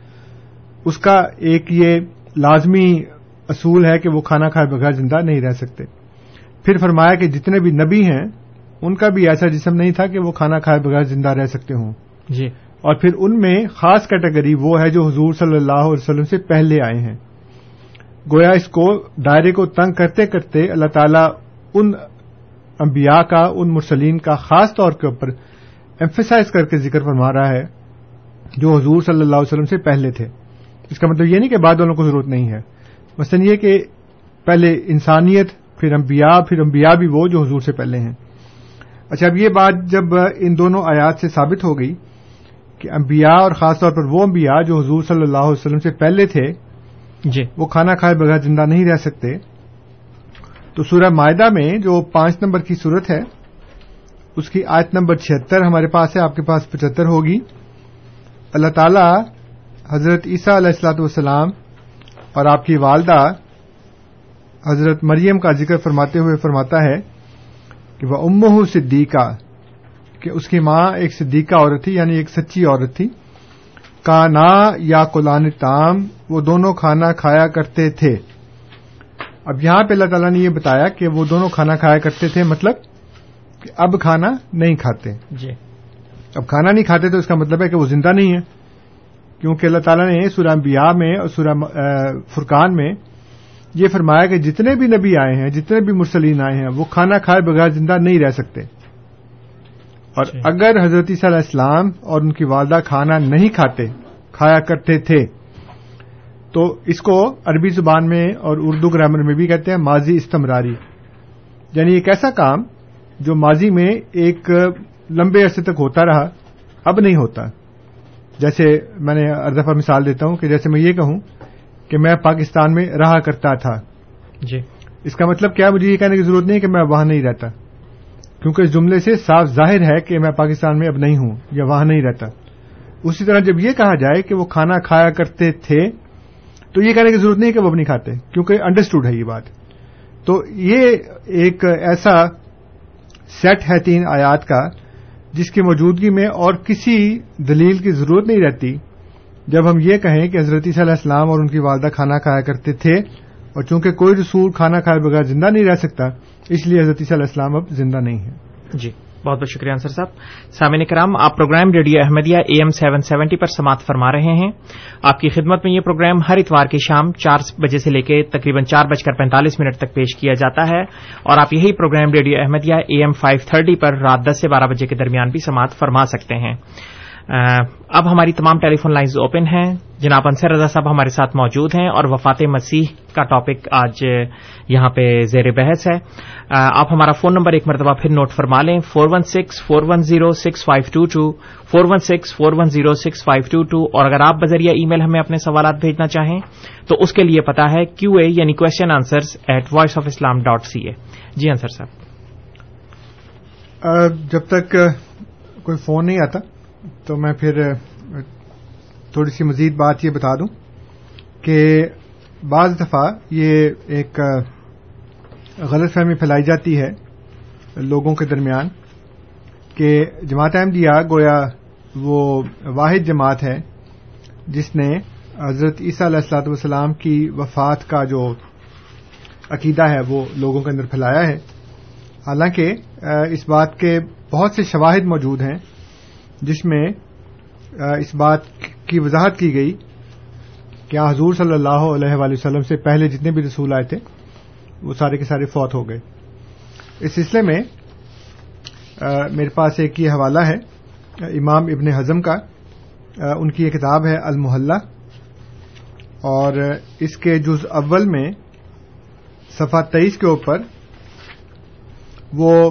اس 0.85 0.99
کا 0.99 1.23
ایک 1.37 1.73
یہ 1.73 2.01
لازمی 2.37 3.03
اصول 3.49 3.85
ہے 3.85 3.99
کہ 3.99 4.09
وہ 4.09 4.21
کھانا 4.21 4.49
کھائے 4.49 4.67
بغیر 4.67 4.93
زندہ 4.93 5.21
نہیں 5.23 5.41
رہ 5.41 5.51
سکتے۔ 5.51 5.85
پھر 6.65 6.77
فرمایا 6.77 7.15
کہ 7.15 7.27
جتنے 7.27 7.61
بھی 7.61 7.71
نبی 7.71 8.05
ہیں 8.05 8.25
ان 8.83 8.95
کا 8.95 9.09
بھی 9.09 9.29
ایسا 9.29 9.49
جسم 9.49 9.75
نہیں 9.75 9.91
تھا 9.91 10.07
کہ 10.07 10.19
وہ 10.19 10.33
کھانا 10.33 10.59
کھائے 10.59 10.81
بغیر 10.81 11.03
زندہ 11.03 11.29
رہ 11.29 11.47
سکتے 11.47 11.75
ہوں۔ 11.75 11.93
جی۔ 12.29 12.47
اور 12.81 12.95
پھر 12.95 13.11
ان 13.19 13.41
میں 13.41 13.67
خاص 13.75 14.07
کیٹیگری 14.07 14.55
وہ 14.55 14.81
ہے 14.81 14.91
جو 14.91 15.07
حضور 15.07 15.33
صلی 15.33 15.57
اللہ 15.57 15.73
علیہ 15.73 15.93
وسلم 15.93 16.25
سے 16.25 16.39
پہلے 16.39 16.77
آئے 16.85 17.01
ہیں۔ 17.01 17.17
گویا 18.33 18.51
اس 18.51 18.69
کو 18.69 19.03
دائرے 19.03 19.53
کو 19.53 19.67
تنگ 19.67 19.93
کرتے 19.93 20.27
کرتے 20.27 20.71
اللہ 20.71 20.87
تعالیٰ 20.87 21.29
ان 21.75 21.93
انبیاء 22.81 23.23
کا 23.23 23.53
ان 23.55 23.75
مرسلین 23.75 24.19
کا 24.19 24.35
خاص 24.35 24.75
طور 24.75 24.93
کے 24.93 25.07
اوپر 25.07 25.29
ایمفیسائز 26.01 26.51
کر 26.51 26.65
کے 26.65 26.77
ذکر 26.77 27.01
فرما 27.01 27.33
رہا 27.33 27.49
ہے 27.49 27.63
جو 28.57 28.77
حضور 28.77 29.03
صلی 29.03 29.21
اللہ 29.21 29.37
علیہ 29.37 29.53
وسلم 29.53 29.65
سے 29.65 29.77
پہلے 29.77 30.11
تھے۔ 30.11 30.29
اس 30.91 30.99
کا 30.99 31.07
مطلب 31.07 31.27
یہ 31.27 31.39
نہیں 31.39 31.49
کہ 31.49 31.57
بعد 31.57 31.75
والوں 31.79 31.95
کو 31.95 32.05
ضرورت 32.05 32.27
نہیں 32.27 32.49
ہے۔ 32.49 32.61
مثلاً 33.19 33.47
یہ 33.47 33.57
کہ 33.57 33.85
پہلے 34.45 34.81
انسانیت 34.87 35.47
پھر 35.81 35.93
انبیاء 35.93 36.41
پھر 36.41 36.61
انبیاء 36.61 36.95
بھی 36.95 37.07
وہ 37.07 37.29
جو 37.29 37.43
حضور 37.43 37.61
سے 37.61 37.73
پہلے 37.73 37.99
ہیں۔ 37.99 38.13
اچھا 39.11 39.27
اب 39.27 39.37
یہ 39.37 39.49
بات 39.49 39.75
جب 39.85 40.15
ان 40.37 40.59
دونوں 40.59 40.83
آیات 40.83 41.21
سے 41.21 41.29
ثابت 41.29 41.65
ہو 41.65 41.79
گئی 41.79 41.95
کہ 42.79 42.91
انبیاء 42.91 43.37
اور 43.37 43.51
خاص 43.51 43.81
طور 43.81 43.91
پر 43.91 44.05
وہ 44.05 44.23
انبیاء 44.23 44.63
جو 44.63 44.79
حضور 44.79 45.03
صلی 45.03 45.23
اللہ 45.23 45.39
علیہ 45.39 45.51
وسلم 45.51 45.79
سے 45.79 45.91
پہلے 45.91 46.27
تھے 46.27 46.53
جی۔ 47.25 47.43
وہ 47.57 47.67
کھانا 47.67 47.95
کھائے 47.95 48.15
بغیر 48.15 48.39
زندہ 48.39 48.67
نہیں 48.67 48.85
رہ 48.85 48.97
سکتے۔ 48.97 49.39
تو 50.75 50.83
سورہ 50.83 51.09
معاہدہ 51.09 51.49
میں 51.53 51.79
جو 51.79 52.03
پانچ 52.03 52.43
نمبر 52.43 52.61
کی 52.61 52.75
صورت 52.75 53.11
ہے 53.11 53.21
اس 54.37 54.51
کی 54.51 54.65
آیت 54.65 54.95
نمبر 54.95 55.15
چھہتر 55.17 55.63
ہمارے 55.63 55.87
پاس 55.87 56.17
ہے 56.17 56.21
آپ 56.21 56.37
کے 56.37 56.43
پاس 56.43 56.71
پچہتر 56.71 57.07
ہوگی۔ 57.07 57.39
اللہ 58.55 58.69
تعالی 58.69 59.07
حضرت 59.91 60.27
عیسیٰ 60.27 60.57
علیہ 60.57 60.67
السلاۃ 60.67 60.99
والسلام 60.99 61.49
اور 62.33 62.47
آپ 62.47 62.67
کی 62.67 62.77
والدہ 62.77 63.33
حضرت 64.67 65.05
مریم 65.05 65.39
کا 65.39 65.53
ذکر 65.53 65.77
فرماتے 65.77 66.19
ہوئے 66.19 66.37
فرماتا 66.37 66.83
ہے 66.83 67.20
کہ 68.01 68.07
وہ 68.07 68.29
امہ 68.29 68.65
صدیقہ 68.65 69.37
کہ 70.21 70.31
اس 70.31 70.49
کی 70.49 70.61
ماں 70.61 70.97
ایک 70.97 71.15
صدیقہ 71.15 71.55
عورت 71.55 71.85
تھی 71.85 71.95
یعنی 71.95 72.17
ایک 72.17 72.31
سچی 72.31 72.65
عورت 72.65 72.97
تھی۔ 72.97 73.09
کانا 74.03 74.71
یا 74.79 75.05
قلان 75.05 75.51
تام 75.51 75.97
وہ 76.29 76.41
دونوں 76.41 76.75
کھانا 76.75 77.13
کھایا 77.13 77.47
کرتے 77.47 77.91
تھے۔ 77.91 78.17
اب 79.45 79.65
یہاں 79.65 79.83
پہ 79.83 79.93
اللہ 79.93 80.05
تعالیٰ 80.05 80.31
نے 80.31 80.39
یہ 80.39 80.49
بتایا 80.49 80.89
کہ 80.89 81.09
وہ 81.09 81.25
دونوں 81.25 81.49
کھانا 81.49 81.77
کھایا 81.77 81.99
کرتے 81.99 82.29
تھے 82.29 82.43
مطلب 82.43 82.75
کہ 83.63 83.71
اب 83.77 84.01
کھانا 84.01 84.31
نہیں 84.53 84.75
کھاتے۔ 84.75 85.13
جی۔ 85.31 85.51
اب 86.35 86.47
کھانا 86.47 86.71
نہیں 86.71 86.85
کھاتے 86.85 87.09
تو 87.09 87.19
اس 87.19 87.27
کا 87.27 87.35
مطلب 87.35 87.63
ہے 87.63 87.69
کہ 87.69 87.77
وہ 87.77 87.87
زندہ 87.87 88.13
نہیں 88.13 88.33
ہے۔ 88.33 88.61
کیونکہ 89.41 89.67
اللہ 89.67 89.79
تعالیٰ 89.79 90.07
نے 90.07 90.29
سورہ 90.29 90.49
انبیاء 90.49 90.93
میں 90.93 91.17
اور 91.17 91.29
سورہ 91.29 91.55
فرقان 92.35 92.75
میں 92.75 92.93
یہ 93.75 93.89
فرمایا 93.89 94.27
کہ 94.27 94.39
جتنے 94.39 94.75
بھی 94.75 94.87
نبی 94.87 95.17
آئے 95.17 95.35
ہیں 95.35 95.49
جتنے 95.49 95.81
بھی 95.81 95.93
مرسلین 95.93 96.41
آئے 96.41 96.59
ہیں 96.59 96.69
وہ 96.75 96.85
کھانا 96.85 97.19
کھائے 97.19 97.41
بغیر 97.41 97.69
زندہ 97.71 97.97
نہیں 98.01 98.19
رہ 98.19 98.31
سکتے۔ 98.31 98.61
اور 100.15 100.25
اگر 100.45 100.85
حضرت 100.85 101.07
صلی 101.07 101.17
اللہ 101.23 101.37
السلام 101.37 101.91
اور 102.01 102.21
ان 102.21 102.33
کی 102.33 102.45
والدہ 102.45 102.79
کھانا 102.85 103.19
نہیں 103.19 103.49
کھاتے 103.49 103.87
کھایا 104.33 104.61
کرتے 104.61 104.99
تھے 104.99 105.27
تو 106.53 106.79
اس 106.87 107.01
کو 107.01 107.37
عربی 107.45 107.69
زبان 107.69 108.07
میں 108.07 108.29
اور 108.41 108.57
اردو 108.61 108.89
گرامر 108.89 109.23
میں 109.23 109.35
بھی 109.35 109.47
کہتے 109.47 109.71
ہیں 109.71 109.79
ماضی 109.79 110.17
استمراری۔ 110.17 110.75
یعنی 111.73 111.95
ایک 111.95 112.09
ایسا 112.09 112.31
کام 112.31 112.63
جو 113.21 113.35
ماضی 113.35 113.71
میں 113.71 113.91
ایک 114.13 114.51
لمبے 115.11 115.43
عرصے 115.43 115.63
تک 115.63 115.71
ہوتا 115.71 116.05
رہا 116.05 116.29
اب 116.85 117.01
نہیں 117.01 117.17
ہوتا۔ 117.17 117.47
جیسے 118.39 118.65
میں 118.99 119.15
نے 119.15 119.33
دفعہ 119.63 119.75
مثال 119.75 120.07
دیتا 120.07 120.27
ہوں 120.27 120.37
کہ 120.37 120.49
جیسے 120.49 120.69
میں 120.69 120.81
یہ 120.81 120.93
کہوں 120.93 121.21
کہ 121.91 121.99
میں 121.99 122.17
پاکستان 122.17 122.75
میں 122.75 122.87
رہا 122.87 123.21
کرتا 123.21 123.55
تھا۔ 123.55 123.81
جی۔ 124.43 124.59
اس 125.05 125.17
کا 125.17 125.27
مطلب 125.27 125.55
کیا 125.55 125.71
مجھے 125.71 125.93
یہ 125.93 125.97
کہنے 125.97 126.17
کی 126.17 126.23
ضرورت 126.23 126.47
نہیں 126.47 126.61
کہ 126.61 126.67
میں 126.67 126.83
وہاں 126.83 127.05
نہیں 127.05 127.23
رہتا۔ 127.23 127.49
کیونکہ 128.43 128.63
اس 128.63 128.73
جملے 128.73 128.99
سے 128.99 129.15
صاف 129.15 129.47
ظاہر 129.47 129.81
ہے 129.81 130.01
کہ 130.01 130.19
میں 130.19 130.31
پاکستان 130.31 130.79
میں 130.79 130.89
اب 130.89 130.97
نہیں 130.97 131.17
ہوں 131.17 131.37
یا 131.53 131.65
وہاں 131.65 131.85
نہیں 131.85 132.03
رہتا۔ 132.03 132.27
اسی 133.05 133.25
طرح 133.25 133.39
جب 133.39 133.61
یہ 133.61 133.71
کہا 133.77 133.95
جائے 133.95 134.23
کہ 134.23 134.35
وہ 134.35 134.45
کھانا 134.45 134.79
کھایا 134.79 135.11
کرتے 135.11 135.53
تھے 135.53 135.91
تو 136.73 136.83
یہ 136.83 136.93
کہنے 136.93 137.11
کی 137.11 137.17
ضرورت 137.17 137.39
نہیں 137.39 137.53
کہ 137.53 137.61
وہ 137.61 137.69
اب 137.69 137.75
نہیں 137.75 137.85
کھاتے 137.85 138.13
کیونکہ 138.33 138.63
انڈرسٹوڈ 138.63 139.07
ہے 139.07 139.15
یہ 139.15 139.25
بات۔ 139.25 139.43
تو 140.25 140.43
یہ 140.49 140.97
ایک 141.27 141.65
ایسا 141.65 142.27
سیٹ 143.43 143.71
ہے 143.71 143.79
تین 143.79 144.05
آیات 144.09 144.47
کا 144.47 144.69
جس 145.33 145.51
کی 145.51 145.63
موجودگی 145.63 146.11
میں 146.11 146.27
اور 146.27 146.55
کسی 146.55 147.19
دلیل 147.37 147.79
کی 147.79 147.91
ضرورت 147.91 148.27
نہیں 148.27 148.41
رہتی۔ 148.41 148.77
جب 149.51 149.71
ہم 149.71 149.79
یہ 149.81 149.99
کہیں 149.99 150.29
کہ 150.29 150.39
حضرت 150.39 150.65
صلی 150.65 150.81
اللہ 150.81 150.91
السلام 150.91 151.31
اور 151.31 151.39
ان 151.39 151.47
کی 151.47 151.59
والدہ 151.59 151.87
کھانا 151.87 152.19
کھایا 152.19 152.41
کرتے 152.41 152.73
تھے 152.73 152.95
اور 153.55 153.63
چونکہ 153.63 153.93
کوئی 153.93 154.15
رسول 154.15 154.53
کھانا 154.53 154.81
کھائے 154.81 154.99
بغیر 154.99 155.23
زندہ 155.23 155.51
نہیں 155.51 155.65
رہ 155.65 155.75
سکتا، 155.75 156.05
اس 156.49 156.67
لیے 156.67 156.81
حضرت 156.81 156.97
صلی 156.97 157.07
اللہ 157.11 157.23
السلام 157.23 157.57
اب 157.57 157.69
زندہ 157.69 157.97
نہیں 157.97 158.19
ہے 158.19 158.31
جی 158.75 158.91
بہت 159.27 159.39
بہت 159.39 159.49
شکریہ 159.49 159.71
انصر 159.71 159.89
صاحب۔ 159.89 160.07
سامعین 160.53 160.85
کرام، 160.85 161.17
آپ 161.17 161.37
program 161.37 161.73
radio 161.73 162.01
Ahmadiyya 162.05 162.37
A 162.37 162.55
M 162.59 162.69
seven 162.69 162.99
seventy 162.99 163.37
پر 163.37 163.47
سماعت 163.47 163.81
فرما 163.81 164.13
رہے 164.13 164.21
ہیں۔ 164.21 164.51
آپ 165.03 165.21
کی 165.21 165.29
خدمت 165.29 165.65
میں 165.65 165.73
یہ 165.73 165.81
پروگرام 165.81 166.17
ہر 166.29 166.37
اتوار 166.37 166.67
کی 166.67 166.79
شام 166.79 167.13
چار 167.13 167.39
بجے 167.59 167.79
سے 167.79 167.91
لے 167.91 168.03
کے 168.03 168.23
تقریباً 168.23 168.65
چار 168.65 168.85
بج 168.85 169.03
کر 169.03 169.13
پینتالیس 169.13 169.61
منٹ 169.61 169.77
تک 169.77 169.95
پیش 169.95 170.17
کیا 170.17 170.33
جاتا 170.33 170.69
ہے۔ 170.69 170.81
اور 171.23 171.39
آپ 171.39 171.55
یہی 171.55 171.73
program 171.73 172.13
radio 172.13 172.39
Ahmadiyya 172.39 172.75
A 172.75 173.01
M 173.01 173.13
five 173.13 173.39
thirty 173.47 173.75
پر 173.75 173.97
رات 173.97 174.27
دس 174.27 174.41
سے 174.41 174.49
بارہ 174.49 174.65
بجے 174.65 174.87
کے 174.87 174.95
درمیان 174.95 175.31
بھی 175.31 175.41
سماعت 175.41 175.71
فرما 175.71 176.07
سکتے 176.07 176.35
ہیں۔ 176.35 176.55
اب 177.89 178.13
ہماری 178.13 178.33
تمام 178.33 178.59
ٹیلی 178.59 178.77
فون 178.77 178.93
لائنز 178.93 179.19
اوپن 179.19 179.47
ہیں۔ 179.47 179.75
جناب 179.99 180.23
انصر 180.25 180.51
رضا 180.51 180.67
صاحب 180.67 180.91
ہمارے 180.91 181.09
ساتھ 181.09 181.37
موجود 181.37 181.75
ہیں 181.75 181.89
اور 181.89 182.05
وفات 182.05 182.43
مسیح 182.43 182.85
کا 183.15 183.23
ٹاپک 183.23 183.69
آج 183.71 184.05
یہاں 184.69 184.91
پہ 184.91 185.21
زیر 185.21 185.51
بحث 185.51 185.87
ہے۔ 185.87 185.99
آپ 186.51 186.93
ہمارا 186.93 187.13
فون 187.13 187.35
نمبر 187.35 187.53
ایک 187.53 187.69
مرتبہ 187.69 187.93
پھر 187.93 188.11
نوٹ 188.11 188.31
فرما 188.31 188.63
لیں۔ 188.63 188.79
Four 188.79 189.09
one 189.13 189.23
six, 189.23 189.63
four 189.67 189.83
one 189.83 190.03
zero, 190.03 190.31
six 190.31 190.65
five 190.65 190.83
two 190.93 191.05
two. 191.05 191.33
Four 191.71 191.85
one 191.85 191.99
six, 191.99 192.37
four 192.37 192.53
one 192.53 192.65
zero, 192.65 192.95
six 192.95 193.25
five 193.25 193.43
two 193.51 193.63
two. 193.63 193.99
اور 193.99 194.05
اگر 194.07 194.21
آپ 194.21 194.35
بذریعہ 194.35 194.73
ای 194.73 194.87
میل 194.87 195.01
ہمیں 195.01 195.21
اپنے 195.21 195.37
سوالات 195.37 195.75
بھیجنا 195.81 196.07
چاہیں، 196.07 196.41
تو 196.89 196.97
اس 197.01 197.13
کے 197.13 197.23
لیے 197.23 197.41
پتا 197.41 197.71
ہے 197.71 197.85
کیو 197.85 198.13
اے 198.13 198.27
یعنی 198.29 198.53
question 198.53 198.91
answer 198.91 199.19
at 199.49 199.65
voice 199.73 199.99
of 199.99 200.05
Islam 200.07 200.39
dot 200.39 200.63
C 200.63 200.81
A 200.81 200.93
جی 201.37 201.51
انصر 201.51 201.69
صاحب۔ 201.69 201.89
جب 204.31 204.41
تک 204.41 204.77
کوئی 205.63 205.79
فون 205.79 206.07
نہیں 206.07 206.19
آتا 206.29 206.39
تو 207.11 207.17
میں 207.17 207.33
پھر 207.33 207.73
تھوڑی 209.13 209.31
سی 209.31 209.45
مزید 209.45 209.77
بات 209.77 210.05
یہ 210.05 210.11
بتا 210.11 210.35
دوں 210.35 210.47
کہ 211.43 211.87
بعض 212.49 212.81
دفعہ 212.81 213.13
یہ 213.31 213.71
ایک 213.87 214.21
غلط 215.59 215.93
فہمی 215.93 216.15
پھیلائی 216.15 216.43
جاتی 216.43 216.81
ہے 216.81 216.89
لوگوں 217.77 218.15
کے 218.15 218.25
درمیان 218.25 218.69
کہ 219.75 220.05
جماعت 220.23 220.57
احمدیہ 220.57 220.89
گویا 221.11 221.49
وہ 221.95 222.43
واحد 222.65 223.07
جماعت 223.07 223.43
ہے 223.43 223.57
جس 224.49 224.77
نے 224.77 224.99
حضرت 225.49 225.81
عیسیٰ 225.81 226.07
علیہ 226.07 226.17
السلاط 226.17 226.49
والسلام 226.49 226.95
کی 226.95 227.29
وفات 227.37 227.89
کا 227.89 228.05
جو 228.05 228.35
عقیدہ 229.51 229.83
ہے 229.83 230.01
وہ 230.09 230.25
لوگوں 230.37 230.63
کے 230.63 230.71
اندر 230.71 230.87
پھیلایا 230.87 231.29
ہے۔ 231.29 231.37
حالانکہ 232.27 232.75
اس 233.31 233.49
بات 233.49 233.79
کے 233.79 233.99
بہت 234.31 234.55
سے 234.55 234.63
شواہد 234.63 235.05
موجود 235.05 235.41
ہیں 235.41 235.59
جس 236.43 236.65
میں 236.65 236.87
اس 237.99 238.15
بات 238.15 238.41
کی 238.87 239.01
وضاحت 239.01 239.39
کی 239.39 239.55
گئی 239.55 239.73
کہ 240.89 240.99
حضور 240.99 241.35
صلی 241.35 241.53
اللہ 241.53 241.87
علیہ 241.95 242.15
وآلہ 242.15 242.33
وسلم 242.33 242.61
سے 242.61 242.77
پہلے 242.77 243.09
جتنے 243.09 243.31
بھی 243.31 243.43
رسول 243.43 243.73
آئے 243.73 243.87
تھے، 243.89 243.99
وہ 244.83 244.95
سارے 244.95 245.17
کے 245.17 245.25
سارے 245.25 245.47
فوت 245.47 245.75
ہو 245.75 245.89
گئے۔ 245.89 245.99
اس 247.01 247.13
سلسلے 247.13 247.43
میں 247.43 247.61
میرے 249.33 249.49
پاس 249.49 249.81
ایک 249.81 250.01
یہ 250.01 250.11
حوالہ 250.11 250.39
ہے، 250.39 250.57
امام 251.39 251.65
ابن 251.65 251.89
ہزم 251.99 252.21
کا 252.21 252.35
ان 253.17 253.51
کی 253.51 253.65
یہ 253.65 253.71
کتاب 253.71 254.07
ہے 254.07 254.17
المحلہ۔ 254.17 254.79
اور 256.21 256.53
اس 257.01 257.17
کے 257.17 257.39
جز 257.39 257.67
اول 257.71 258.09
میں، 258.09 258.31
صفحہ 259.59 259.83
تیئیس 259.83 260.17
کے 260.19 260.27
اوپر، 260.27 260.63
وہ 262.33 262.71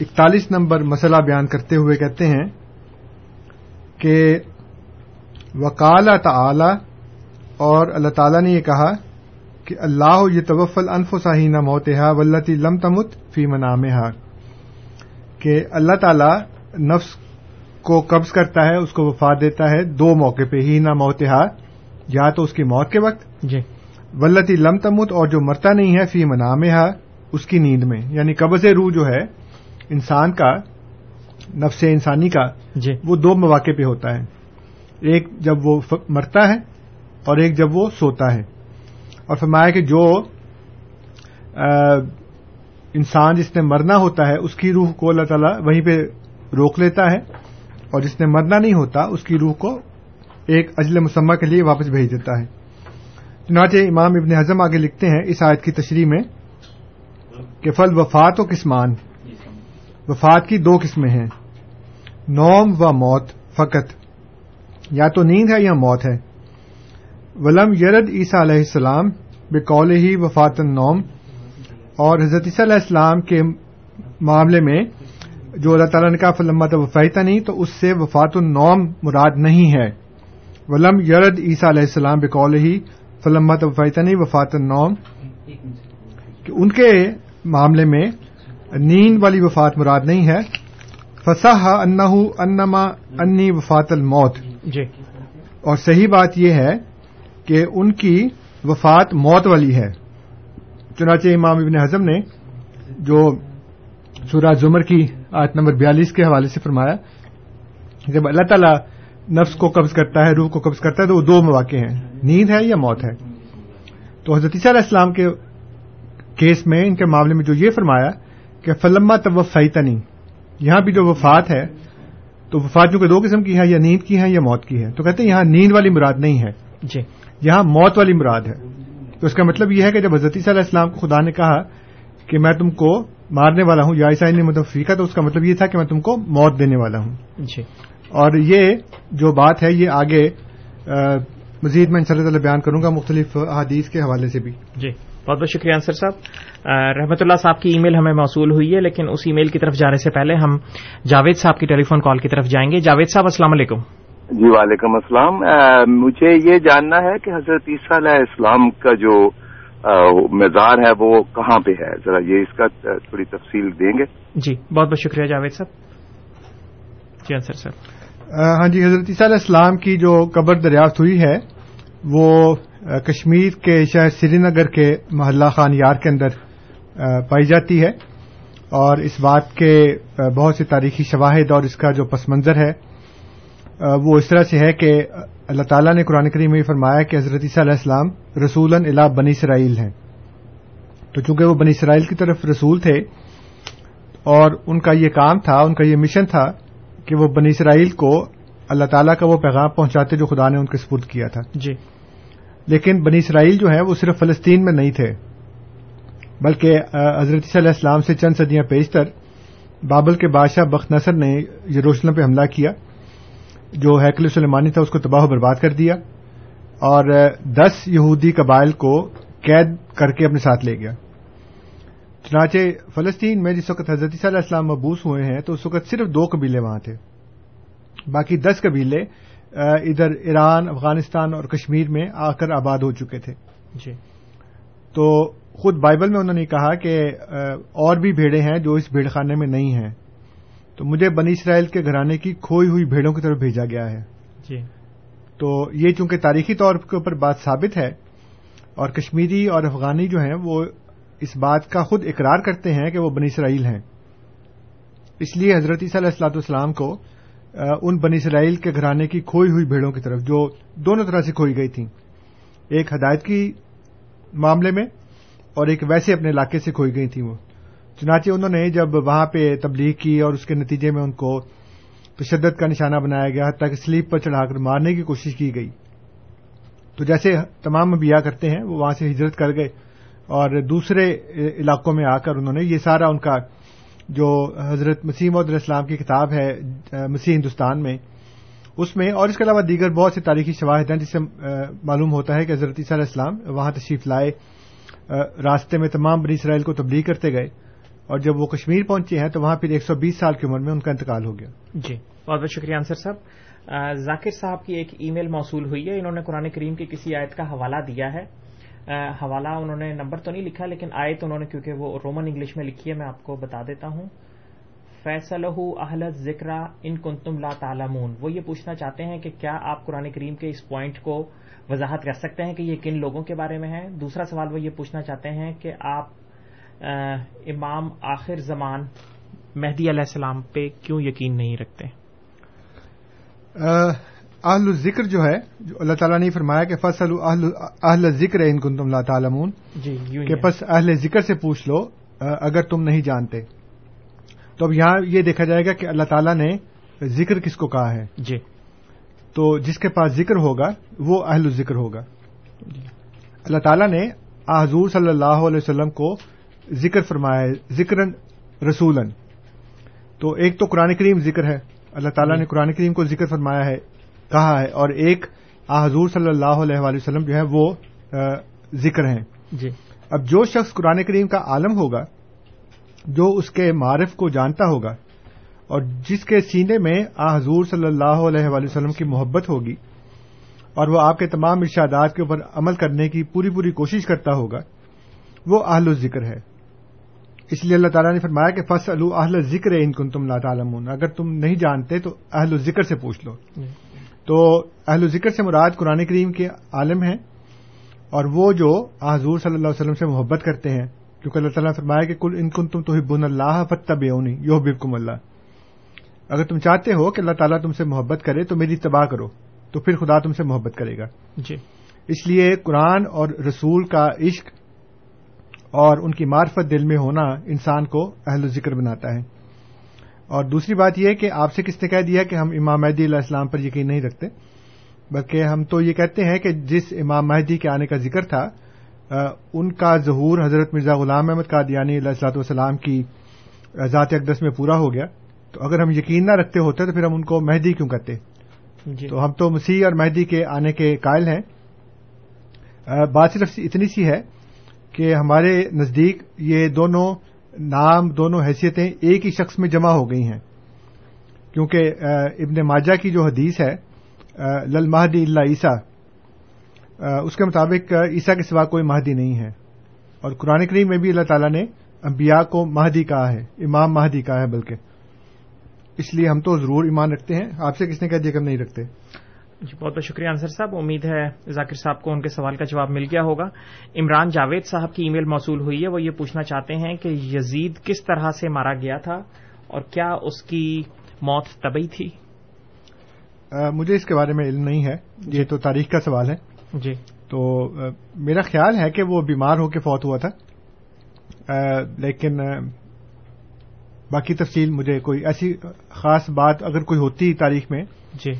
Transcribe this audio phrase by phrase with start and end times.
[0.00, 2.44] اکتالیس نمبر مسئلہ بیان کرتے ہوئے کہتے ہیں
[4.02, 4.18] کہ
[5.54, 6.70] وکال تعلی
[7.62, 8.92] اور اللہ تعالی نے یہ کہا
[9.64, 13.84] کہ اللہ یہ توفل انف ساہینہ موتحا ولتی لم تمت فی منام
[15.38, 16.30] کہ اللہ تعالی
[16.84, 17.14] نفس
[17.82, 21.42] کو قبض کرتا ہے اس کو وفات دیتا ہے دو موقع پہ ہی نہ موتحا
[22.08, 23.60] یا تو اس کی موت کے وقت جی۔
[24.20, 26.62] ولتی لم تمت اور جو مرتا نہیں ہے فی منام
[27.32, 29.20] اس کی نیند میں یعنی قبض روح جو ہے
[29.90, 30.52] انسان کا
[31.56, 34.24] نفس انسانی کا جی۔ وہ دو مواقع پہ ہوتا ہے۔
[35.00, 36.54] ایک جب وہ مرتا ہے
[37.24, 38.42] اور ایک جب وہ سوتا ہے۔
[39.26, 40.22] اور فرمایا کہ جو
[42.94, 46.02] انسان جس نے مرنا ہوتا ہے اس کی روح کو اللہ تعالیٰ وہیں پہ
[46.56, 47.16] روک لیتا ہے۔
[47.90, 49.80] اور جس نے مرنا نہیں ہوتا اس کی روح کو
[50.46, 52.46] ایک اجل مسمہ کے لیے واپس بھیج دیتا ہے۔
[53.48, 56.22] چنانچہ امام ابن ہزم آگے لکھتے ہیں اس آیت کی تشریح میں
[57.60, 58.94] کہ فل وفات و قسمان۔
[60.08, 61.26] وفات کی دو قسمیں ہیں۔
[62.28, 63.94] نوم و موت، فقط۔
[64.90, 66.18] یا تو نیند ہے یا موت ہے۔
[67.40, 69.04] ولم یرد عیسیٰ علیہ السلام
[69.50, 71.02] بقول ہی وفات النوم۔
[71.96, 73.42] اور حضرت عیسیٰ علیہ السلام کے
[74.20, 74.84] معاملے میں
[75.56, 79.70] جو اللہ تعالیٰ نے کہا فلمت وفیتا نہیں تو اس سے وفات النوم مراد نہیں
[79.70, 79.90] ہے۔
[80.68, 82.80] ولم یرد عیسیٰ علیہ السلام بقول ہی
[83.24, 84.94] فلمت وفیتا نہیں وفات النوم۔
[86.44, 86.92] کہ ان کے
[87.44, 88.04] معاملے میں
[88.78, 90.38] نیند والی وفات مراد نہیں ہے۔
[91.24, 92.82] فسح انہ انما
[93.18, 94.82] انی وفات الموت۔ جی۔
[95.60, 96.70] اور صحیح بات یہ ہے
[97.44, 98.28] کہ ان کی
[98.64, 99.92] وفات موت والی ہے۔
[100.98, 102.20] چنانچہ امام ابن حزم نے
[102.98, 103.34] جو
[104.30, 106.96] سورہ زمر کی آیت نمبر بیالیس کے حوالے سے فرمایا
[108.08, 108.74] جب اللہ تعالیٰ
[109.40, 112.00] نفس کو قبض کرتا ہے روح کو قبض کرتا ہے تو وہ دو مواقع ہیں۔
[112.22, 113.32] نیند ہے یا موت ہے؟
[114.24, 115.28] تو حضرت علیہ السلام کے
[116.36, 118.10] کیس میں ان کے معاملے میں جو یہ فرمایا
[118.62, 120.00] کہ فلما توفیتنی
[120.60, 121.66] یہاں بھی جو وفات ہے
[122.50, 124.84] تو وفات جو کہ دو قسم کی ہے یا نیند کی ہے یا موت کی
[124.84, 126.50] ہے۔ تو کہتے ہیں یہاں نیند والی مراد نہیں ہے۔
[126.82, 127.00] جی۔
[127.40, 128.54] یہاں موت والی مراد ہے۔
[129.20, 131.32] تو اس کا مطلب یہ ہے کہ جب حضرت صلی علیہ السلام کو خدا نے
[131.32, 131.62] کہا
[132.26, 135.44] کہ میں تم کو مارنے والا ہوں یا عیسائی نے متفقہ تو اس کا مطلب
[135.44, 137.62] یہ تھا کہ میں تم کو موت دینے والا ہوں۔ جی۔
[138.08, 138.74] اور یہ
[139.12, 140.30] جو بات ہے یہ آگے
[141.62, 144.88] مزید میں انشاء اللہ تعالی بیان کروں گا مختلف حدیث کے حوالے سے بھی۔ جی۔
[145.28, 146.12] بہت بہت شکریہ انصر صاحب۔
[146.66, 149.58] رحمت اللہ صاحب کی ای میل ہمیں موصول ہوئی ہے لیکن اس ای میل کی
[149.58, 150.56] طرف جانے سے پہلے ہم
[151.06, 153.76] جاوید صاحب کی ٹیلی فون کال کی طرف جائیں گے۔ جاوید صاحب السلام علیکم۔
[154.30, 155.34] جی وعلیکم السلام۔
[156.00, 159.30] مجھے یہ جاننا ہے کہ حضرت عیسیٰ علیہ السلام کا جو
[160.38, 162.66] مزار ہے وہ کہاں پہ ہے؟ ذرا یہ اس کا
[162.98, 164.04] تھوڑی تفصیل دیں گے۔
[164.34, 165.82] جی بہت بہت شکریہ جاوید صاحب۔
[167.28, 167.74] جی انصر صاحب۔
[168.60, 171.36] ہاں جی حضرت عیسیٰ علیہ السلام کی جو قبر دریافت ہوئی ہے
[172.04, 172.54] وہ
[173.06, 176.28] کشمیر کے شہر سری نگر کے محلہ خان یار کے اندر
[177.00, 177.88] پائی جاتی ہے
[178.68, 179.96] اور اس بات کے
[180.36, 182.72] بہت سے تاریخی شواہد اور اس کا جو پس منظر ہے
[183.80, 185.02] وہ اس طرح سے ہے کہ
[185.48, 188.08] اللہ تعالیٰ نے قرآن کریم میں فرمایا کہ حضرت عیسیٰ علیہ السلام
[188.44, 189.90] رسول الا بنی اسرائیل ہیں۔
[191.14, 192.98] تو چونکہ وہ بنی اسرائیل کی طرف رسول تھے
[194.22, 196.52] اور ان کا یہ کام تھا ان کا یہ مشن تھا
[197.04, 198.26] کہ وہ بنی اسرائیل کو
[198.68, 201.72] اللہ تعالیٰ کا وہ پیغام پہنچاتے جو خدا نے ان کے سپرد کیا تھا۔ جی۔
[202.66, 205.31] لیکن بنی اسرائیل جو ہیں وہ صرف فلسطین میں نہیں تھے۔
[206.42, 206.78] بلکہ
[207.20, 209.04] حضرت صلی علیہ السلام سے چند صدیاں پیشتر
[209.88, 211.38] بابل کے بادشاہ بخت نصر نے
[211.74, 212.70] یروشلم پہ حملہ کیا
[213.72, 215.94] جو ہیکل سلیمانی تھا اس کو تباہ و برباد کر دیا
[216.78, 217.04] اور
[217.44, 219.08] دس یہودی قبائل کو
[219.40, 220.92] قید کر کے اپنے ساتھ لے گیا۔
[222.24, 222.58] چنانچہ
[222.94, 226.08] فلسطین میں جس وقت حضرت صلی اللہ السلام مبوس ہوئے ہیں تو اس وقت صرف
[226.08, 226.96] دو قبیلے وہاں تھے۔
[228.12, 229.00] باقی دس قبیلے
[229.52, 233.32] ادھر ایران افغانستان اور کشمیر میں آ کر آباد ہو چکے تھے۔
[233.74, 233.92] جی۔
[234.94, 237.10] تو خود بائبل میں انہوں نے کہا کہ
[237.56, 239.90] اور بھی بھیڑے ہیں جو اس بھیڑ خانے میں نہیں ہیں۔
[240.76, 244.00] تو مجھے بنی اسرائیل کے گھرانے کی کھوئی ہوئی بھیڑوں کی طرف بھیجا گیا ہے۔
[244.48, 244.60] جی۔
[245.38, 247.88] تو یہ چونکہ تاریخی طور کے اوپر بات ثابت ہے
[248.74, 250.64] اور کشمیری اور افغانی جو ہیں وہ
[251.20, 253.78] اس بات کا خود اقرار کرتے ہیں کہ وہ بنی اسرائیل ہیں۔
[255.20, 256.98] اس لیے حضرت صلی اللہ السلاۃ والسلام کو
[257.82, 261.32] ان بنی اسرائیل کے گھرانے کی کھوئی ہوئی بھیڑوں کی طرف جو دونوں طرح سے
[261.32, 261.86] کھوئی گئی تھیں۔
[262.68, 263.52] ایک ہدایت کی
[264.32, 264.84] معاملے میں
[265.54, 267.34] اور ایک ویسے اپنے علاقے سے کھوئی گئی تھیں وہ۔
[268.00, 271.40] چنانچہ انہوں نے جب وہاں پہ تبلیغ کی اور اس کے نتیجے میں ان کو
[272.18, 275.54] تشدد کا نشانہ بنایا گیا، حتیٰ کہ سلیپ پر چڑھا کر مارنے کی کوشش کی
[275.54, 275.70] گئی۔
[276.96, 279.68] تو جیسے تمام انبیاء کرتے ہیں، وہ وہاں سے ہجرت کر گئے
[280.26, 281.04] اور دوسرے
[281.58, 283.36] علاقوں میں آ کر انہوں نے یہ سارا ان کا
[284.08, 284.28] جو
[284.68, 286.48] حضرت مسیم علیہ السلام کی کتاب ہے،
[287.08, 287.96] مسیح ہندوستان میں،
[288.76, 291.18] اس میں اور اس کے علاوہ دیگر بہت سے تاریخی شواہد ہیں جس سے
[291.84, 294.30] معلوم ہوتا ہے کہ حضرت عیسیٰ علیہ السلام وہاں تشریف لائے۔
[295.20, 297.46] راستے میں تمام بنی اسرائیل کو تبلیغ کرتے گئے
[298.06, 300.58] اور جب وہ کشمیر پہنچے ہیں تو وہاں پھر ایک سو بیس سال کی عمر
[300.58, 301.94] میں ان کا انتقال ہو گیا۔ جی
[302.28, 303.14] بہت بہت شکریہ انصر صاحب۔
[303.94, 307.14] ذاکر صاحب کی ایک ای میل موصول ہوئی ہے، انہوں نے قرآن کریم کی کسی
[307.14, 308.24] آیت کا حوالہ دیا ہے۔
[309.22, 312.56] حوالہ انہوں نے نمبر تو نہیں لکھا، لیکن آیت انہوں نے، کیونکہ وہ رومن انگلش
[312.56, 314.08] میں لکھی ہے، میں آپ کو بتا دیتا ہوں۔
[315.04, 316.48] فیصل اہل ذکر
[316.82, 320.48] ان کنتم لا تعلمون۔ وہ یہ پوچھنا چاہتے ہیں کہ کیا آپ قرآن کریم کے
[320.48, 321.16] اس پوائنٹ کو
[321.70, 324.60] وضاحت کر سکتے ہیں کہ یہ کن لوگوں کے بارے میں ہے؟ دوسرا سوال وہ
[324.60, 326.06] یہ پوچھنا چاہتے ہیں کہ آپ
[327.46, 328.80] امام آخر زمان
[329.54, 331.86] مہدی علیہ السلام پہ کیوں یقین نہیں رکھتے؟
[334.44, 337.12] اہل ذکر جو ہے جو اللہ تعالیٰ نے فرمایا کہ فصل
[337.82, 341.84] اہل ذکر ان کنتم لا تعلمون۔ جی کہ پس اہل ذکر سے پوچھ لو
[342.20, 343.40] اگر تم نہیں جانتے۔
[344.62, 346.56] تو اب یہاں یہ دیکھا جائے گا کہ اللہ تعالیٰ نے
[347.02, 348.36] ذکر کس کو کہا ہے؟ جی۔
[349.34, 352.00] تو جس کے پاس ذکر ہوگا وہ اہل ذکر ہوگا۔
[353.44, 354.08] اللہ تعالیٰ نے
[354.48, 356.14] حضور صلی اللہ علیہ وسلم کو
[356.72, 357.96] ذکر فرمایا ہے ذکر
[358.68, 359.08] رسولن
[360.18, 361.58] تو ایک تو قرآن کریم ذکر ہے۔
[361.92, 363.76] اللہ تعالیٰ نے قرآن کریم کو ذکر فرمایا ہے
[364.30, 365.26] کہا ہے۔ اور ایک
[365.70, 367.74] حضور صلی اللہ علیہ وسلم جو ہے وہ
[368.74, 369.68] ذکر ہیں۔ جی۔
[370.10, 372.04] اب جو شخص قرآن کریم کا عالم ہوگا
[373.06, 374.96] جو اس کے معرف کو جانتا ہوگا
[375.66, 379.74] اور جس کے سینے میں آ حضور صلی اللہ علیہ وسلم کی محبت ہوگی
[380.74, 384.34] اور وہ آپ کے تمام ارشادات کے اوپر عمل کرنے کی پوری پوری کوشش کرتا
[384.34, 384.58] ہوگا،
[385.46, 386.40] وہ اہل الذکر ہے۔
[387.50, 391.06] اس لیے اللہ تعالیٰ نے فرمایا کہ فص اہل ذکر ان کن تم تعلمون۔ اگر
[391.06, 393.34] تم نہیں جانتے تو اہل ذکر سے پوچھ لو۔
[394.26, 397.16] تو اہل ذکر سے مراد قرآن کریم کے عالم ہیں
[398.10, 400.86] اور وہ جو حضور صلی اللہ علیہ وسلم سے محبت کرتے ہیں
[401.22, 404.60] کیونکہ اللہ تعالیٰ نے فرمایا کہ کل ان کن تم تو بن اللہ فتب یو
[404.60, 405.12] بکم اللہ۔
[406.28, 409.28] اگر تم چاہتے ہو کہ اللہ تعالیٰ تم سے محبت کرے تو میری تباہ کرو
[409.72, 411.04] تو پھر خدا تم سے محبت کرے گا۔
[411.36, 411.56] جی۔
[412.08, 414.46] اس لیے قرآن اور رسول کا عشق
[415.70, 419.18] اور ان کی معرفت دل میں ہونا انسان کو اہل ذکر بناتا ہے۔
[420.26, 423.04] اور دوسری بات یہ کہ آپ سے کس نے کہہ دیا کہ ہم امام مہدی
[423.04, 424.26] علیہ السلام پر یقین نہیں رکھتے؟
[425.10, 428.48] بلکہ ہم تو یہ کہتے ہیں کہ جس امام مہدی کے آنے کا ذکر تھا
[429.52, 433.02] ان کا ظہور حضرت مرزا غلام احمد قادیانی علیہ السلاط والسلام کی
[433.86, 435.04] ذات اقدس میں پورا ہو گیا۔
[435.52, 438.14] تو اگر ہم یقین نہ رکھتے ہوتے تو پھر ہم ان کو مہدی کیوں کہتے؟
[438.86, 441.40] جی۔ تو ہم تو مسیح اور مہدی کے آنے کے قائل ہیں۔
[443.06, 444.22] بات صرف اتنی سی ہے
[444.92, 447.14] کہ ہمارے نزدیک یہ دونوں
[447.58, 450.40] نام دونوں حیثیتیں ایک ہی شخص میں جمع ہو گئی ہیں۔
[451.52, 451.92] کیونکہ
[452.38, 453.76] ابن ماجہ کی جو حدیث ہے
[454.66, 455.76] لل مہدی اللہ عیسیٰ
[456.98, 459.48] اس کے مطابق عیسیٰ کے سوا کوئی مہدی نہیں ہے۔
[460.20, 461.64] اور قرآن کریم میں بھی اللہ تعالیٰ نے
[462.02, 464.74] انبیاء کو مہدی کہا ہے امام مہدی کہا ہے بلکہ۔
[465.98, 468.36] اس لیے ہم تو ضرور ایمان رکھتے ہیں۔ آپ سے کس نے کہہ دیا کہ
[468.36, 468.84] ہم نہیں رکھتے؟
[469.62, 472.64] جی بہت بہت شکریہ انصر صاحب۔ امید ہے ذاکر صاحب کو ان کے سوال کا
[472.64, 473.44] جواب مل گیا ہوگا۔
[473.96, 477.08] عمران جاوید صاحب کی ای میل موصول ہوئی ہے۔ وہ یہ پوچھنا چاہتے ہیں کہ
[477.08, 479.14] یزید کس طرح سے مارا گیا تھا
[479.66, 480.82] اور کیا اس کی
[481.22, 482.08] موت طبی تھی؟
[483.72, 486.92] مجھے اس کے بارے میں علم نہیں ہے۔ یہ تو تاریخ کا سوال ہے۔ جی۔
[487.28, 487.68] تو
[488.16, 490.28] میرا خیال ہے کہ وہ بیمار ہو کے فوت ہوا تھا۔
[491.98, 492.36] لیکن
[494.12, 495.54] باقی تفصیل مجھے کوئی ایسی
[495.88, 498.32] خاص بات اگر کوئی ہوتی تاریخ میں جی۔